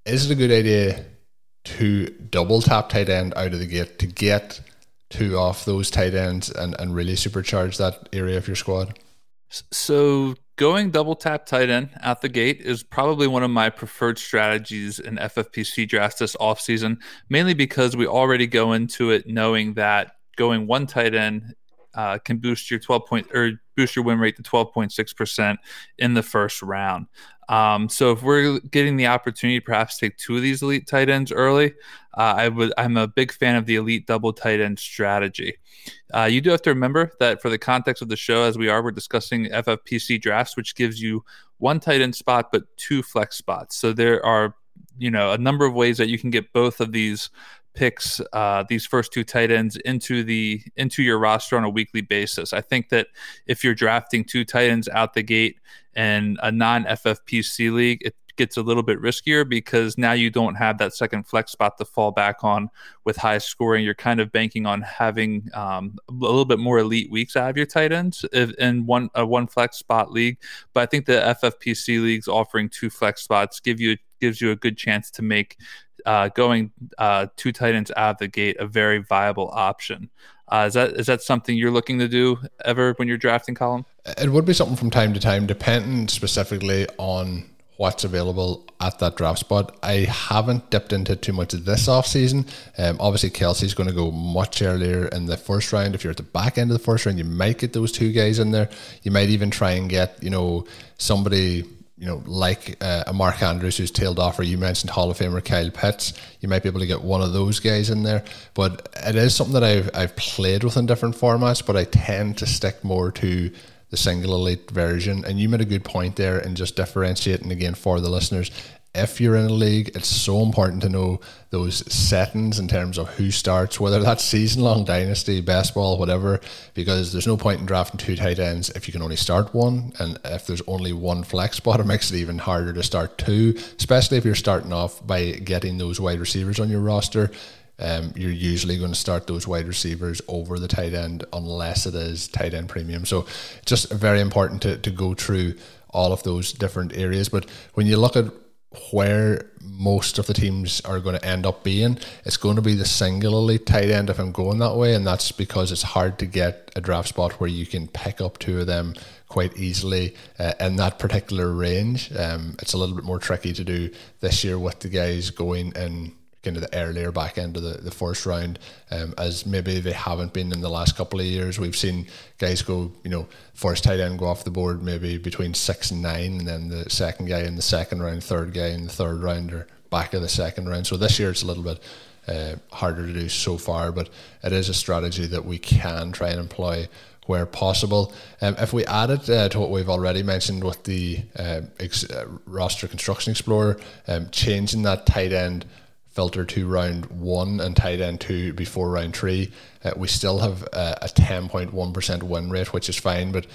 Is 0.06 0.26
it 0.26 0.34
a 0.34 0.36
good 0.36 0.52
idea 0.52 1.06
to 1.66 2.08
double 2.08 2.62
tap 2.62 2.90
tight 2.90 3.10
end 3.10 3.34
out 3.36 3.54
of 3.54 3.60
the 3.60 3.68
gate 3.68 4.00
to 4.00 4.08
get 4.08 4.60
two 5.10 5.38
off 5.38 5.66
those 5.66 5.90
tight 5.90 6.14
ends 6.14 6.50
and, 6.50 6.76
and 6.80 6.94
really 6.94 7.14
supercharge 7.14 7.78
that 7.78 8.10
area 8.14 8.38
of 8.38 8.48
your 8.48 8.56
squad? 8.56 9.00
So 9.50 10.36
going 10.58 10.92
double 10.92 11.16
tap 11.16 11.46
tight 11.46 11.70
end 11.70 11.90
out 12.02 12.22
the 12.22 12.30
gate 12.30 12.62
is 12.62 12.84
probably 12.84 13.28
one 13.28 13.44
of 13.44 13.50
my 13.50 13.70
preferred 13.70 14.20
strategies 14.20 15.00
in 15.00 15.16
FFPC 15.16 15.88
drafts 15.88 16.20
this 16.20 16.36
offseason, 16.36 16.98
mainly 17.30 17.54
because 17.54 17.96
we 17.96 18.06
already 18.06 18.46
go 18.46 18.74
into 18.74 19.12
it 19.12 19.26
knowing 19.26 19.74
that 19.76 20.12
going 20.36 20.68
one 20.68 20.86
tight 20.86 21.16
end 21.16 21.56
uh, 21.96 22.18
can 22.20 22.38
boost 22.38 22.70
your 22.70 22.80
12 22.80 23.06
point 23.06 23.28
or 23.34 23.54
boost 23.76 23.96
your 23.96 24.06
win 24.06 24.20
rate 24.20 24.36
to 24.36 24.44
12.6% 24.44 25.58
in 25.98 26.14
the 26.14 26.24
first 26.24 26.62
round. 26.62 27.08
Um, 27.50 27.90
so 27.90 28.12
if 28.12 28.22
we're 28.22 28.60
getting 28.60 28.96
the 28.96 29.08
opportunity, 29.08 29.60
perhaps 29.60 29.98
take 29.98 30.16
two 30.18 30.36
of 30.36 30.42
these 30.44 30.62
elite 30.62 30.88
tight 30.88 31.10
ends 31.10 31.32
early, 31.32 31.74
uh, 32.16 32.36
I 32.38 32.50
would. 32.50 32.72
I'm 32.78 32.96
a 32.96 33.08
big 33.08 33.32
fan 33.32 33.56
of 33.56 33.66
the 33.66 33.76
elite 33.76 34.06
double 34.06 34.32
tight 34.32 34.60
end 34.60 34.78
strategy. 34.78 35.56
Uh, 36.14 36.26
you 36.26 36.42
do 36.42 36.52
have 36.52 36.62
to 36.64 36.70
remember 36.70 37.12
that 37.20 37.42
for 37.42 37.50
the 37.50 37.58
context 37.58 38.02
of 38.02 38.10
the 38.10 38.16
show, 38.16 38.44
as 38.44 38.58
we 38.58 38.70
are, 38.70 38.84
we're 38.84 38.92
discussing 38.92 39.48
FFPC 39.48 40.22
drafts, 40.22 40.56
which 40.56 40.76
gives 40.76 41.02
you 41.02 41.24
one 41.58 41.80
tight 41.80 42.02
end 42.02 42.16
spot 42.16 42.52
but 42.52 42.64
two 42.78 43.02
flex 43.02 43.36
spots. 43.38 43.76
So 43.78 43.94
there 43.94 44.24
are, 44.24 44.56
you 44.98 45.10
know, 45.10 45.32
a 45.32 45.38
number 45.38 45.66
of 45.66 45.74
ways 45.74 45.98
that 45.98 46.10
you 46.10 46.20
can 46.20 46.30
get 46.30 46.54
both 46.54 46.80
of 46.80 46.92
these 46.92 47.32
picks 47.74 48.22
uh, 48.34 48.64
these 48.68 48.86
first 48.86 49.14
two 49.14 49.24
tight 49.24 49.52
ends 49.52 49.76
into 49.78 50.24
the 50.24 50.62
into 50.76 51.04
your 51.04 51.20
roster 51.20 51.58
on 51.58 51.64
a 51.64 51.70
weekly 51.70 52.02
basis. 52.02 52.54
I 52.54 52.62
think 52.62 52.90
that 52.90 53.08
if 53.48 53.64
you're 53.64 53.76
drafting 53.76 54.24
two 54.24 54.46
tight 54.46 54.70
ends 54.70 54.90
out 54.90 55.14
the 55.14 55.24
gate 55.24 55.58
in 55.96 56.38
a 56.42 56.52
non 56.52 56.86
FFPC 56.86 57.72
league, 57.74 58.02
it 58.04 58.16
gets 58.40 58.56
a 58.56 58.62
little 58.62 58.84
bit 58.84 59.00
riskier 59.02 59.48
because 59.48 59.98
now 59.98 60.14
you 60.14 60.30
don't 60.30 60.56
have 60.56 60.78
that 60.78 60.96
second 60.96 61.28
flex 61.28 61.52
spot 61.52 61.78
to 61.78 61.84
fall 61.84 62.10
back 62.10 62.42
on 62.42 62.70
with 63.04 63.18
high 63.18 63.38
scoring. 63.38 63.84
You're 63.84 63.94
kind 63.94 64.22
of 64.22 64.32
banking 64.32 64.66
on 64.66 64.82
having 64.82 65.50
um, 65.54 65.98
a 66.08 66.14
little 66.14 66.46
bit 66.46 66.58
more 66.58 66.80
elite 66.80 67.12
weeks 67.12 67.36
out 67.36 67.50
of 67.50 67.58
your 67.58 67.66
tight 67.66 67.92
ends 67.92 68.26
in 68.34 68.86
one 68.86 69.10
a 69.14 69.26
one 69.26 69.46
flex 69.46 69.78
spot 69.78 70.12
league. 70.12 70.38
But 70.74 70.82
I 70.82 70.86
think 70.86 71.06
the 71.06 71.38
FFPC 71.44 72.02
leagues 72.02 72.28
offering 72.28 72.70
two 72.70 72.90
flex 72.90 73.22
spots 73.22 73.60
give 73.60 73.80
you 73.80 73.98
gives 74.22 74.42
you 74.42 74.52
a 74.52 74.56
good 74.56 74.78
chance 74.78 75.12
to 75.12 75.22
make 75.22 75.58
uh, 76.06 76.30
going 76.30 76.72
uh, 76.98 77.28
two 77.36 77.52
tight 77.52 77.76
ends 77.76 77.92
out 77.96 78.12
of 78.12 78.18
the 78.18 78.28
gate 78.28 78.58
a 78.60 78.68
very 78.68 79.00
viable 79.00 79.50
option. 79.54 80.10
Uh, 80.48 80.66
is 80.68 80.74
that 80.74 80.92
is 80.92 81.06
that 81.06 81.22
something 81.22 81.56
you're 81.56 81.72
looking 81.72 82.00
to 82.00 82.08
do 82.08 82.38
ever 82.66 82.94
when 82.94 83.08
you're 83.08 83.18
drafting 83.18 83.56
Colm? 83.56 83.86
It 84.18 84.30
would 84.30 84.46
be 84.46 84.54
something 84.54 84.76
from 84.76 84.90
time 84.90 85.14
to 85.14 85.20
time, 85.20 85.46
depending 85.46 86.08
specifically 86.08 86.88
on 86.98 87.46
what's 87.78 88.04
available 88.04 88.68
at 88.82 89.00
that 89.00 89.16
draft 89.16 89.40
spot. 89.40 89.78
I 89.82 90.00
haven't 90.10 90.70
dipped 90.70 90.92
into 90.92 91.16
too 91.16 91.32
much 91.32 91.54
of 91.54 91.64
this 91.64 91.88
off 91.88 92.06
season. 92.06 92.46
Um, 92.78 92.98
obviously, 93.00 93.30
Kelce's 93.30 93.74
going 93.74 93.88
to 93.88 93.96
go 93.96 94.12
much 94.12 94.62
earlier 94.62 95.08
in 95.08 95.28
the 95.28 95.38
first 95.38 95.72
round. 95.72 95.96
If 95.96 96.04
you're 96.04 96.12
at 96.12 96.18
the 96.18 96.24
back 96.24 96.58
end 96.58 96.72
of 96.72 96.78
the 96.78 96.84
first 96.84 97.06
round, 97.06 97.20
you 97.20 97.24
might 97.24 97.60
get 97.60 97.72
those 97.72 97.94
two 97.94 98.12
guys 98.12 98.40
in 98.40 98.52
there. 98.52 98.70
You 99.04 99.12
might 99.12 99.30
even 99.30 99.50
try 99.50 99.72
and 99.72 99.90
get 99.90 100.22
you 100.22 100.30
know 100.30 100.66
somebody 100.98 101.64
you 102.00 102.06
know, 102.06 102.24
like 102.26 102.78
uh, 102.82 103.04
a 103.08 103.14
Mark 103.14 103.44
Andrews 103.44 103.76
who's 103.78 103.92
tailed 103.92 104.20
off, 104.20 104.40
or 104.40 104.44
you 104.44 104.58
mentioned 104.58 104.90
Hall 104.90 105.12
of 105.12 105.18
Famer 105.18 105.44
Kyle 105.44 105.70
Pitts, 105.70 106.14
you 106.40 106.48
might 106.48 106.64
be 106.64 106.70
able 106.70 106.80
to 106.80 106.88
get 106.88 107.02
one 107.02 107.22
of 107.22 107.34
those 107.34 107.60
guys 107.60 107.90
in 107.90 108.04
there. 108.04 108.24
But 108.54 108.88
it 109.06 109.16
is 109.16 109.36
something 109.36 109.54
that 109.54 109.64
I've 109.64 109.90
I've 109.94 110.16
played 110.16 110.64
with 110.64 110.78
in 110.78 110.86
different 110.86 111.16
formats, 111.16 111.66
but 111.66 111.76
I 111.76 111.84
tend 111.84 112.38
to 112.38 112.46
stick 112.46 112.84
more 112.86 113.12
to 113.12 113.52
the 113.90 113.98
single 113.98 114.34
elite 114.34 114.72
version. 114.72 115.26
And 115.26 115.40
you 115.40 115.50
made 115.50 115.62
a 115.62 115.66
good 115.66 115.84
point 115.84 116.16
there 116.16 116.40
in 116.40 116.56
just 116.56 116.76
differentiating 116.76 117.52
again 117.52 117.76
for 117.76 118.00
the 118.00 118.10
listeners 118.10 118.50
if 118.96 119.22
you're 119.22 119.36
in 119.36 119.46
a 119.46 119.54
league, 119.54 119.92
it's 119.96 120.08
so 120.08 120.42
important 120.42 120.82
to 120.82 120.90
know 120.90 121.20
those 121.52 121.92
settings 121.94 122.58
in 122.58 122.68
terms 122.68 122.98
of 122.98 123.08
who 123.10 123.30
starts, 123.30 123.80
whether 123.80 124.00
that's 124.00 124.24
season 124.24 124.64
long 124.64 124.84
dynasty, 124.84 125.42
best 125.42 125.76
ball, 125.76 126.00
whatever, 126.00 126.40
because 126.74 127.12
there's 127.12 127.28
no 127.28 127.38
point 127.38 127.60
in 127.60 127.68
drafting 127.68 128.00
two 128.00 128.16
tight 128.16 128.40
ends 128.40 128.72
if 128.72 128.88
you 128.88 128.92
can 128.92 129.04
only 129.04 129.16
start 129.16 129.54
one. 129.54 129.94
And 130.00 130.18
if 130.26 130.48
there's 130.48 130.64
only 130.66 130.92
one 130.92 131.24
flex 131.24 131.58
spot, 131.58 131.80
it 131.80 131.86
makes 131.86 132.12
it 132.12 132.18
even 132.18 132.40
harder 132.40 132.74
to 132.74 132.82
start 132.82 133.20
two, 133.20 133.54
especially 133.78 134.18
if 134.18 134.26
you're 134.26 134.34
starting 134.34 134.74
off 134.74 135.06
by 135.06 135.34
getting 135.34 135.78
those 135.78 136.00
wide 136.00 136.20
receivers 136.20 136.60
on 136.60 136.70
your 136.70 136.82
roster. 136.82 137.30
Um, 137.78 138.12
you're 138.16 138.32
usually 138.32 138.78
going 138.78 138.92
to 138.92 139.00
start 139.00 139.28
those 139.28 139.48
wide 139.48 139.68
receivers 139.68 140.22
over 140.28 140.60
the 140.60 140.68
tight 140.68 140.94
end 140.94 141.26
unless 141.32 141.86
it 141.86 141.96
is 141.96 142.28
tight 142.28 142.54
end 142.54 142.68
premium. 142.68 143.06
So, 143.06 143.26
just 143.66 143.90
very 143.94 144.20
important 144.20 144.62
to, 144.64 144.78
to 144.80 144.92
go 144.92 145.14
through 145.14 145.56
all 145.92 146.12
of 146.12 146.24
those 146.24 146.52
different 146.52 146.98
areas. 146.98 147.30
But 147.30 147.50
when 147.76 147.88
you 147.88 147.96
look 147.96 148.18
at 148.18 148.26
where 148.92 149.50
most 149.62 150.20
of 150.20 150.28
the 150.28 150.34
teams 150.34 150.80
are 150.82 151.00
going 151.00 151.18
to 151.18 151.26
end 151.26 151.46
up 151.46 151.64
being. 151.64 151.98
It's 152.24 152.38
going 152.38 152.56
to 152.56 152.62
be 152.62 152.76
the 152.76 152.86
singularly 152.86 153.58
tight 153.58 153.90
end 153.90 154.10
if 154.10 154.20
I'm 154.20 154.32
going 154.32 154.60
that 154.60 154.76
way, 154.76 154.94
and 154.94 155.06
that's 155.06 155.32
because 155.32 155.72
it's 155.72 155.82
hard 155.82 156.20
to 156.20 156.26
get 156.26 156.72
a 156.76 156.82
draft 156.82 157.10
spot 157.10 157.34
where 157.34 157.50
you 157.50 157.66
can 157.66 157.88
pick 157.88 158.22
up 158.22 158.38
two 158.38 158.60
of 158.60 158.68
them 158.68 158.94
quite 159.28 159.58
easily 159.58 160.16
uh, 160.38 160.54
in 160.60 160.76
that 160.76 161.00
particular 161.00 161.52
range. 161.52 162.12
Um, 162.16 162.56
it's 162.62 162.74
a 162.74 162.78
little 162.78 162.96
bit 162.96 163.06
more 163.06 163.20
tricky 163.20 163.54
to 163.54 163.64
do 163.64 163.90
this 164.20 164.44
year 164.44 164.60
with 164.60 164.80
the 164.80 164.90
guys 164.90 165.30
going 165.32 165.72
in 165.76 166.14
kind 166.44 166.56
of 166.56 166.62
the 166.62 166.78
earlier 166.78 167.12
back 167.12 167.38
end 167.38 167.58
of 167.58 167.64
the, 167.64 167.82
the 167.82 167.92
first 167.92 168.26
round, 168.26 168.60
um, 168.92 169.14
as 169.18 169.46
maybe 169.46 169.80
they 169.80 169.92
haven't 169.92 170.34
been 170.34 170.54
in 170.54 170.62
the 170.62 170.70
last 170.70 170.96
couple 170.96 171.20
of 171.20 171.26
years. 171.26 171.60
We've 171.60 171.76
seen 171.76 172.08
guys 172.38 172.62
go, 172.62 172.92
you 173.04 173.10
know, 173.10 173.28
first 173.54 173.84
tight 173.84 174.00
end 174.00 174.20
go 174.20 174.28
off 174.28 174.44
the 174.44 174.52
board 174.52 174.82
maybe 174.82 175.18
between 175.18 175.54
six 175.54 175.92
and 175.92 176.02
nine, 176.02 176.40
and 176.40 176.48
then 176.48 176.70
the 176.70 176.90
second 176.90 177.28
guy 177.28 177.42
in 177.42 177.56
the 177.56 177.62
second 177.62 178.02
round, 178.02 178.24
third 178.24 178.54
guy 178.54 178.68
in 178.68 178.86
the 178.86 178.92
third 178.92 179.22
round, 179.22 179.52
or 179.52 179.68
back 179.90 180.14
of 180.14 180.22
the 180.22 180.30
second 180.30 180.70
round. 180.70 180.88
So 180.88 180.98
this 180.98 181.20
year 181.20 181.32
it's 181.32 181.44
a 181.44 181.48
little 181.48 181.64
bit 181.64 181.82
uh, 182.28 182.56
harder 182.72 183.06
to 183.06 183.14
do 183.14 183.28
so 183.28 183.58
far, 183.58 183.92
but 183.92 184.10
it 184.44 184.54
is 184.54 184.70
a 184.70 184.74
strategy 184.74 185.26
that 185.28 185.46
we 185.46 185.58
can 185.58 186.12
try 186.12 186.30
and 186.30 186.40
employ 186.40 186.88
where 187.26 187.46
possible. 187.46 188.14
Um, 188.42 188.56
if 188.58 188.74
we 188.74 188.86
add 188.86 189.12
it 189.12 189.30
uh, 189.30 189.50
to 189.50 189.60
what 189.60 189.70
we've 189.70 189.90
already 189.90 190.24
mentioned 190.24 190.64
with 190.64 190.84
the 190.86 191.20
uh, 191.38 191.62
ex- 191.80 192.06
roster 192.46 192.88
construction 192.88 193.32
explorer, 193.32 193.80
um, 194.08 194.30
changing 194.32 194.82
that 194.84 195.06
tight 195.06 195.32
end 195.32 195.66
filter 196.20 196.44
to 196.44 196.68
round 196.68 197.06
one 197.06 197.62
and 197.62 197.78
tight 197.78 198.02
end 198.02 198.20
two 198.20 198.52
before 198.52 198.92
round 198.92 199.16
three. 199.16 199.50
Uh, 199.86 199.92
we 199.96 200.06
still 200.06 200.40
have 200.40 200.64
a, 200.74 200.98
a 201.04 201.08
10.1% 201.08 202.24
win 202.24 202.50
rate, 202.50 202.74
which 202.74 202.90
is 202.90 202.98
fine, 202.98 203.32
but 203.32 203.48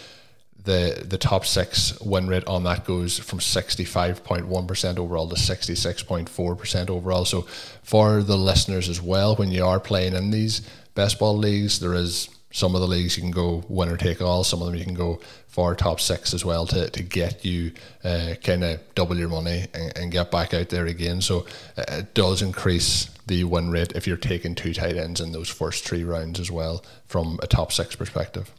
the 0.64 1.04
the 1.06 1.18
top 1.18 1.44
six 1.44 2.00
win 2.00 2.26
rate 2.26 2.46
on 2.46 2.64
that 2.64 2.86
goes 2.86 3.18
from 3.18 3.38
65.1% 3.38 4.98
overall 4.98 5.28
to 5.28 5.34
66.4% 5.34 6.88
overall. 6.88 7.26
So 7.26 7.42
for 7.82 8.22
the 8.22 8.38
listeners 8.38 8.88
as 8.88 8.98
well, 8.98 9.36
when 9.36 9.52
you 9.52 9.66
are 9.66 9.78
playing 9.78 10.14
in 10.14 10.30
these 10.30 10.62
best 10.94 11.18
ball 11.18 11.36
leagues, 11.36 11.80
there 11.80 11.92
is 11.92 12.30
some 12.54 12.76
of 12.76 12.80
the 12.80 12.86
leagues 12.86 13.16
you 13.16 13.22
can 13.22 13.32
go 13.32 13.64
winner 13.68 13.96
take 13.96 14.22
all. 14.22 14.44
Some 14.44 14.62
of 14.62 14.66
them 14.66 14.76
you 14.76 14.84
can 14.84 14.94
go 14.94 15.18
for 15.48 15.74
top 15.74 16.00
six 16.00 16.32
as 16.32 16.44
well 16.44 16.66
to, 16.68 16.88
to 16.88 17.02
get 17.02 17.44
you 17.44 17.72
uh, 18.04 18.34
kind 18.44 18.62
of 18.62 18.80
double 18.94 19.18
your 19.18 19.28
money 19.28 19.66
and, 19.74 19.98
and, 19.98 20.12
get 20.12 20.30
back 20.30 20.54
out 20.54 20.68
there 20.68 20.86
again. 20.86 21.20
So 21.20 21.46
uh, 21.76 21.84
it 21.88 22.14
does 22.14 22.42
increase 22.42 23.10
the 23.26 23.42
win 23.42 23.70
rate 23.70 23.92
if 23.96 24.06
you're 24.06 24.16
taking 24.16 24.54
two 24.54 24.72
tight 24.72 24.96
ends 24.96 25.20
in 25.20 25.32
those 25.32 25.48
first 25.48 25.84
three 25.84 26.04
rounds 26.04 26.38
as 26.38 26.48
well 26.48 26.84
from 27.06 27.40
a 27.42 27.48
top 27.48 27.72
six 27.72 27.96
perspective. 27.96 28.52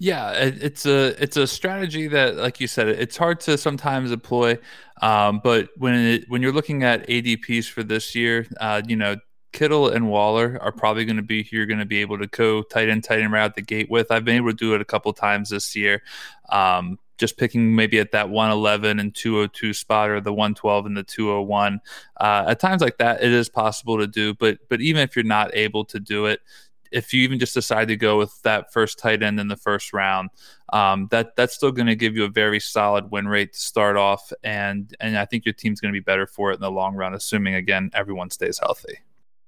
Yeah, 0.00 0.32
it's 0.32 0.84
a 0.86 1.20
it's 1.22 1.36
a 1.36 1.46
strategy 1.46 2.06
that, 2.08 2.36
like 2.36 2.60
you 2.60 2.66
said, 2.66 2.88
it's 2.88 3.16
hard 3.16 3.40
to 3.40 3.58
sometimes 3.58 4.12
employ. 4.12 4.58
Um, 5.00 5.40
but 5.42 5.70
when 5.76 5.94
it, 5.94 6.24
when 6.28 6.42
you're 6.42 6.52
looking 6.52 6.82
at 6.84 7.06
ADPs 7.08 7.68
for 7.68 7.82
this 7.82 8.14
year, 8.14 8.46
uh, 8.60 8.82
you 8.86 8.94
know, 8.96 9.16
Kittle 9.52 9.88
and 9.88 10.08
Waller 10.10 10.58
are 10.60 10.72
probably 10.72 11.04
going 11.04 11.16
to 11.16 11.22
be 11.22 11.48
you're 11.50 11.66
going 11.66 11.78
to 11.78 11.86
be 11.86 12.00
able 12.00 12.18
to 12.18 12.26
go 12.26 12.62
tight 12.62 12.88
end, 12.88 13.04
tight 13.04 13.20
end 13.20 13.32
right 13.32 13.42
out 13.42 13.54
the 13.54 13.62
gate 13.62 13.90
with. 13.90 14.10
I've 14.10 14.24
been 14.24 14.36
able 14.36 14.50
to 14.50 14.56
do 14.56 14.74
it 14.74 14.80
a 14.80 14.84
couple 14.84 15.12
times 15.12 15.50
this 15.50 15.74
year. 15.74 16.02
Um, 16.50 16.98
just 17.16 17.36
picking 17.36 17.74
maybe 17.74 17.98
at 17.98 18.12
that 18.12 18.30
111 18.30 19.00
and 19.00 19.14
202 19.14 19.74
spot 19.74 20.08
or 20.08 20.20
the 20.20 20.32
112 20.32 20.86
and 20.86 20.96
the 20.96 21.02
201. 21.02 21.80
Uh, 22.20 22.44
at 22.48 22.60
times 22.60 22.80
like 22.80 22.98
that, 22.98 23.22
it 23.22 23.32
is 23.32 23.48
possible 23.48 23.98
to 23.98 24.06
do. 24.06 24.34
But 24.34 24.58
but 24.68 24.80
even 24.80 25.02
if 25.02 25.16
you're 25.16 25.24
not 25.24 25.54
able 25.54 25.84
to 25.86 25.98
do 25.98 26.26
it, 26.26 26.40
if 26.92 27.12
you 27.12 27.22
even 27.22 27.38
just 27.38 27.54
decide 27.54 27.88
to 27.88 27.96
go 27.96 28.16
with 28.16 28.40
that 28.42 28.72
first 28.72 28.98
tight 28.98 29.22
end 29.22 29.40
in 29.40 29.48
the 29.48 29.56
first 29.56 29.92
round, 29.92 30.30
um, 30.72 31.08
that 31.10 31.34
that's 31.36 31.54
still 31.54 31.72
going 31.72 31.86
to 31.88 31.96
give 31.96 32.16
you 32.16 32.24
a 32.24 32.30
very 32.30 32.60
solid 32.60 33.10
win 33.10 33.26
rate 33.26 33.54
to 33.54 33.58
start 33.58 33.96
off, 33.96 34.32
and 34.44 34.94
and 35.00 35.18
I 35.18 35.24
think 35.24 35.44
your 35.44 35.54
team's 35.54 35.80
going 35.80 35.92
to 35.92 35.96
be 35.96 36.04
better 36.04 36.26
for 36.26 36.52
it 36.52 36.56
in 36.56 36.60
the 36.60 36.70
long 36.70 36.94
run, 36.94 37.14
assuming 37.14 37.54
again 37.54 37.90
everyone 37.94 38.30
stays 38.30 38.58
healthy 38.58 39.00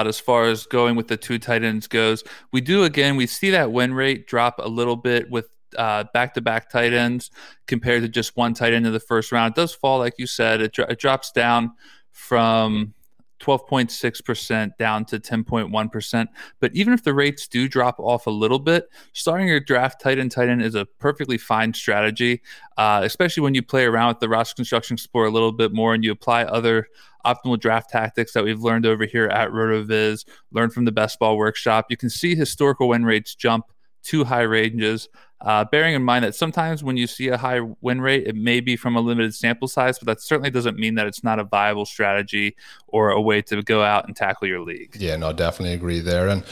as 0.06 0.20
far 0.20 0.44
as 0.44 0.66
going 0.66 0.96
with 0.96 1.08
the 1.08 1.16
two 1.16 1.38
tight 1.38 1.62
ends 1.64 1.86
goes. 1.86 2.24
We 2.52 2.60
do 2.60 2.84
again, 2.84 3.16
we 3.16 3.26
see 3.26 3.50
that 3.50 3.72
win 3.72 3.94
rate 3.94 4.26
drop 4.26 4.58
a 4.58 4.68
little 4.68 4.96
bit 4.96 5.30
with 5.30 5.48
back 5.72 6.34
to 6.34 6.40
back 6.40 6.70
tight 6.70 6.92
ends 6.92 7.30
compared 7.66 8.02
to 8.02 8.08
just 8.08 8.36
one 8.36 8.54
tight 8.54 8.72
end 8.72 8.86
in 8.86 8.92
the 8.92 9.00
first 9.00 9.32
round. 9.32 9.52
It 9.52 9.60
does 9.60 9.72
fall, 9.72 9.98
like 9.98 10.14
you 10.18 10.26
said, 10.26 10.60
it, 10.60 10.78
it 10.78 10.98
drops 10.98 11.30
down 11.32 11.72
from 12.12 12.94
12.6% 13.40 14.76
down 14.76 15.04
to 15.06 15.18
10.1%. 15.18 16.26
But 16.60 16.74
even 16.74 16.92
if 16.92 17.02
the 17.02 17.14
rates 17.14 17.48
do 17.48 17.68
drop 17.68 17.98
off 17.98 18.26
a 18.26 18.30
little 18.30 18.58
bit, 18.58 18.88
starting 19.12 19.48
your 19.48 19.60
draft 19.60 20.00
tight 20.00 20.18
end 20.18 20.30
tight 20.30 20.48
end 20.48 20.62
is 20.62 20.74
a 20.74 20.84
perfectly 20.84 21.38
fine 21.38 21.74
strategy, 21.74 22.42
uh, 22.76 23.00
especially 23.02 23.42
when 23.42 23.54
you 23.54 23.62
play 23.62 23.84
around 23.84 24.08
with 24.08 24.20
the 24.20 24.28
roster 24.28 24.54
construction 24.54 24.94
explorer 24.94 25.26
a 25.26 25.30
little 25.30 25.52
bit 25.52 25.72
more 25.72 25.94
and 25.94 26.04
you 26.04 26.12
apply 26.12 26.44
other 26.44 26.86
optimal 27.26 27.58
draft 27.58 27.90
tactics 27.90 28.32
that 28.32 28.44
we've 28.44 28.60
learned 28.60 28.86
over 28.86 29.04
here 29.04 29.26
at 29.26 29.50
RotoViz, 29.50 30.24
learn 30.52 30.70
from 30.70 30.84
the 30.84 30.92
best 30.92 31.18
ball 31.18 31.36
workshop. 31.36 31.86
You 31.90 31.96
can 31.96 32.10
see 32.10 32.34
historical 32.34 32.88
win 32.88 33.04
rates 33.04 33.34
jump 33.34 33.66
to 34.04 34.24
high 34.24 34.42
ranges. 34.42 35.08
Uh, 35.40 35.64
bearing 35.64 35.94
in 35.94 36.02
mind 36.02 36.22
that 36.24 36.34
sometimes 36.34 36.84
when 36.84 36.98
you 36.98 37.06
see 37.06 37.28
a 37.28 37.36
high 37.36 37.60
win 37.80 38.00
rate, 38.00 38.26
it 38.26 38.36
may 38.36 38.60
be 38.60 38.76
from 38.76 38.94
a 38.94 39.00
limited 39.00 39.34
sample 39.34 39.66
size, 39.66 39.98
but 39.98 40.06
that 40.06 40.20
certainly 40.20 40.50
doesn't 40.50 40.78
mean 40.78 40.96
that 40.96 41.06
it's 41.06 41.24
not 41.24 41.38
a 41.38 41.44
viable 41.44 41.86
strategy 41.86 42.54
or 42.88 43.10
a 43.10 43.20
way 43.20 43.40
to 43.40 43.62
go 43.62 43.82
out 43.82 44.06
and 44.06 44.14
tackle 44.14 44.46
your 44.46 44.60
league. 44.60 44.94
Yeah, 44.98 45.16
no, 45.16 45.32
definitely 45.32 45.74
agree 45.74 46.00
there. 46.00 46.28
And 46.28 46.44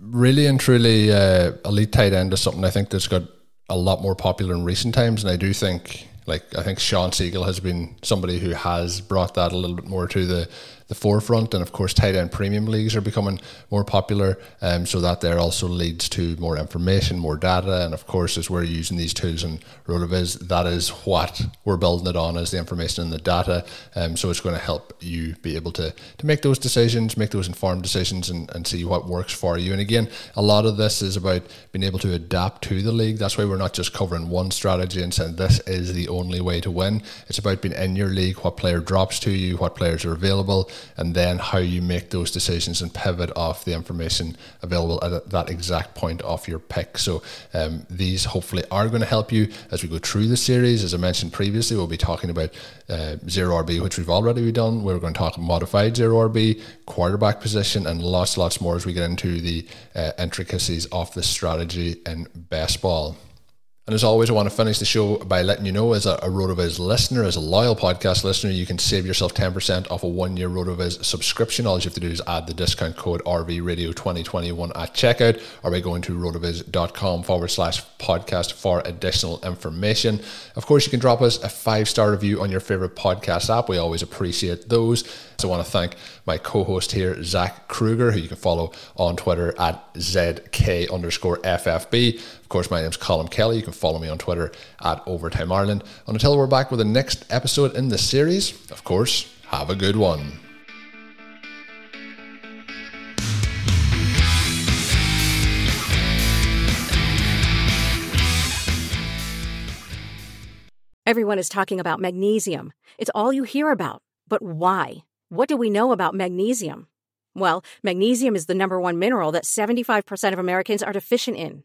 really 0.00 0.46
and 0.46 0.58
truly, 0.58 1.12
uh, 1.12 1.52
elite 1.64 1.92
tight 1.92 2.12
end 2.12 2.32
is 2.32 2.40
something 2.40 2.64
I 2.64 2.70
think 2.70 2.90
that's 2.90 3.06
got 3.06 3.22
a 3.68 3.76
lot 3.76 4.02
more 4.02 4.16
popular 4.16 4.54
in 4.54 4.64
recent 4.64 4.94
times. 4.94 5.22
And 5.22 5.30
I 5.30 5.36
do 5.36 5.52
think 5.52 6.08
like 6.26 6.42
I 6.58 6.62
think 6.62 6.78
Shawn 6.78 7.10
Siegele 7.10 7.46
has 7.46 7.60
been 7.60 7.96
somebody 8.02 8.38
who 8.38 8.50
has 8.50 9.00
brought 9.00 9.34
that 9.34 9.52
a 9.52 9.56
little 9.56 9.76
bit 9.76 9.86
more 9.86 10.08
to 10.08 10.26
the 10.26 10.48
the 10.88 10.94
forefront. 10.94 11.54
And 11.54 11.62
of 11.62 11.72
course, 11.72 11.92
tight 11.92 12.14
end 12.14 12.32
premium 12.32 12.66
leagues 12.66 12.94
are 12.94 13.00
becoming 13.00 13.40
more 13.70 13.84
popular. 13.84 14.38
Um, 14.60 14.86
so 14.86 15.00
that 15.00 15.20
there 15.20 15.38
also 15.38 15.66
leads 15.66 16.08
to 16.10 16.36
more 16.36 16.56
information, 16.56 17.18
more 17.18 17.36
data. 17.36 17.84
And 17.84 17.94
of 17.94 18.06
course, 18.06 18.38
as 18.38 18.48
we're 18.48 18.62
using 18.62 18.96
these 18.96 19.14
tools 19.14 19.44
in 19.44 19.60
RotoViz, 19.86 20.48
that 20.48 20.66
is 20.66 20.90
what 20.90 21.42
we're 21.64 21.76
building 21.76 22.06
it 22.08 22.16
on 22.16 22.36
is 22.36 22.50
the 22.50 22.58
information 22.58 23.04
and 23.04 23.12
the 23.12 23.18
data. 23.18 23.64
Um, 23.94 24.16
so 24.16 24.30
it's 24.30 24.40
going 24.40 24.54
to 24.54 24.60
help 24.60 24.94
you 25.00 25.34
be 25.42 25.56
able 25.56 25.72
to, 25.72 25.94
to 26.18 26.26
make 26.26 26.42
those 26.42 26.58
decisions, 26.58 27.16
make 27.16 27.30
those 27.30 27.48
informed 27.48 27.82
decisions, 27.82 28.30
and, 28.30 28.50
and 28.54 28.66
see 28.66 28.84
what 28.84 29.06
works 29.06 29.32
for 29.32 29.58
you. 29.58 29.72
And 29.72 29.80
again, 29.80 30.08
a 30.36 30.42
lot 30.42 30.66
of 30.66 30.76
this 30.76 31.02
is 31.02 31.16
about 31.16 31.42
being 31.72 31.82
able 31.82 31.98
to 32.00 32.14
adapt 32.14 32.62
to 32.64 32.82
the 32.82 32.92
league. 32.92 33.18
That's 33.18 33.36
why 33.36 33.44
we're 33.44 33.56
not 33.56 33.72
just 33.72 33.92
covering 33.92 34.28
one 34.28 34.50
strategy 34.50 35.02
and 35.02 35.12
saying 35.12 35.36
this 35.36 35.60
is 35.60 35.94
the 35.94 36.08
only 36.08 36.40
way 36.40 36.60
to 36.60 36.70
win. 36.70 37.02
It's 37.28 37.38
about 37.38 37.62
being 37.62 37.74
in 37.74 37.96
your 37.96 38.08
league, 38.08 38.38
what 38.38 38.56
player 38.56 38.80
drops 38.80 39.18
to 39.20 39.30
you, 39.30 39.56
what 39.56 39.74
players 39.74 40.04
are 40.04 40.12
available, 40.12 40.70
and 40.96 41.14
then 41.14 41.38
how 41.38 41.58
you 41.58 41.82
make 41.82 42.10
those 42.10 42.30
decisions 42.30 42.82
and 42.82 42.92
pivot 42.92 43.30
off 43.36 43.64
the 43.64 43.72
information 43.72 44.36
available 44.62 45.02
at 45.02 45.30
that 45.30 45.50
exact 45.50 45.94
point 45.94 46.22
of 46.22 46.46
your 46.48 46.58
pick. 46.58 46.98
So 46.98 47.22
um, 47.54 47.86
these 47.90 48.24
hopefully 48.24 48.64
are 48.70 48.88
going 48.88 49.00
to 49.00 49.06
help 49.06 49.32
you 49.32 49.48
as 49.70 49.82
we 49.82 49.88
go 49.88 49.98
through 49.98 50.28
the 50.28 50.36
series. 50.36 50.84
As 50.84 50.94
I 50.94 50.96
mentioned 50.96 51.32
previously, 51.32 51.76
we'll 51.76 51.86
be 51.86 51.96
talking 51.96 52.30
about 52.30 52.50
uh, 52.88 53.16
zero 53.28 53.62
RB, 53.62 53.82
which 53.82 53.98
we've 53.98 54.10
already 54.10 54.50
done. 54.52 54.82
We're 54.82 54.98
going 54.98 55.14
to 55.14 55.18
talk 55.18 55.38
modified 55.38 55.96
zero 55.96 56.28
RB, 56.28 56.62
quarterback 56.86 57.40
position, 57.40 57.86
and 57.86 58.02
lots, 58.02 58.36
lots 58.36 58.60
more 58.60 58.76
as 58.76 58.86
we 58.86 58.92
get 58.92 59.04
into 59.04 59.40
the 59.40 59.66
uh, 59.94 60.12
intricacies 60.18 60.86
of 60.86 61.12
the 61.14 61.22
strategy 61.22 61.96
in 62.06 62.26
best 62.34 62.80
ball. 62.82 63.16
And 63.88 63.94
as 63.94 64.02
always, 64.02 64.30
I 64.30 64.32
want 64.32 64.50
to 64.50 64.54
finish 64.54 64.80
the 64.80 64.84
show 64.84 65.18
by 65.18 65.42
letting 65.42 65.64
you 65.64 65.70
know, 65.70 65.92
as 65.92 66.06
a, 66.06 66.14
a 66.14 66.28
RotoViz 66.28 66.80
listener, 66.80 67.22
as 67.22 67.36
a 67.36 67.40
loyal 67.40 67.76
podcast 67.76 68.24
listener, 68.24 68.50
you 68.50 68.66
can 68.66 68.80
save 68.80 69.06
yourself 69.06 69.32
10% 69.32 69.88
off 69.92 70.02
a 70.02 70.08
one 70.08 70.36
year 70.36 70.48
RotoViz 70.48 71.04
subscription. 71.04 71.68
All 71.68 71.78
you 71.78 71.84
have 71.84 71.94
to 71.94 72.00
do 72.00 72.08
is 72.08 72.20
add 72.26 72.48
the 72.48 72.54
discount 72.54 72.96
code 72.96 73.22
RVRadio2021 73.22 74.72
at 74.74 74.92
checkout 74.92 75.40
or 75.62 75.70
by 75.70 75.78
going 75.78 76.02
to 76.02 76.18
rotoviz.com 76.18 77.22
forward 77.22 77.46
slash 77.46 77.80
podcast 78.00 78.54
for 78.54 78.82
additional 78.84 79.40
information. 79.44 80.20
Of 80.56 80.66
course, 80.66 80.84
you 80.84 80.90
can 80.90 80.98
drop 80.98 81.22
us 81.22 81.40
a 81.44 81.48
five 81.48 81.88
star 81.88 82.10
review 82.10 82.42
on 82.42 82.50
your 82.50 82.58
favorite 82.58 82.96
podcast 82.96 83.56
app. 83.56 83.68
We 83.68 83.78
always 83.78 84.02
appreciate 84.02 84.68
those. 84.68 85.04
So 85.38 85.48
I 85.48 85.50
want 85.50 85.64
to 85.64 85.70
thank 85.70 85.94
my 86.26 86.38
co 86.38 86.64
host 86.64 86.92
here, 86.92 87.22
Zach 87.22 87.68
Kruger, 87.68 88.10
who 88.10 88.18
you 88.18 88.28
can 88.28 88.36
follow 88.36 88.72
on 88.96 89.16
Twitter 89.16 89.54
at 89.60 89.94
ZK 89.94 90.90
underscore 90.92 91.38
FFB. 91.38 92.20
Of 92.46 92.50
course, 92.50 92.70
my 92.70 92.80
name's 92.80 92.96
Colm 92.96 93.28
Kelly. 93.28 93.56
You 93.56 93.64
can 93.64 93.72
follow 93.72 93.98
me 93.98 94.08
on 94.08 94.18
Twitter 94.18 94.52
at 94.80 95.02
Overtime 95.04 95.50
Ireland. 95.50 95.82
And 96.06 96.14
until 96.14 96.38
we're 96.38 96.46
back 96.46 96.70
with 96.70 96.78
the 96.78 96.84
next 96.84 97.24
episode 97.28 97.74
in 97.74 97.88
the 97.88 97.98
series, 97.98 98.52
of 98.70 98.84
course, 98.84 99.34
have 99.48 99.68
a 99.68 99.74
good 99.74 99.96
one. 99.96 100.38
Everyone 111.04 111.40
is 111.40 111.48
talking 111.48 111.80
about 111.80 111.98
magnesium. 111.98 112.72
It's 112.96 113.10
all 113.12 113.32
you 113.32 113.42
hear 113.42 113.72
about. 113.72 114.02
But 114.28 114.40
why? 114.40 114.98
What 115.30 115.48
do 115.48 115.56
we 115.56 115.68
know 115.68 115.90
about 115.90 116.14
magnesium? 116.14 116.86
Well, 117.34 117.64
magnesium 117.82 118.36
is 118.36 118.46
the 118.46 118.54
number 118.54 118.80
one 118.80 119.00
mineral 119.00 119.32
that 119.32 119.42
75% 119.42 120.32
of 120.32 120.38
Americans 120.38 120.84
are 120.84 120.92
deficient 120.92 121.36
in. 121.36 121.64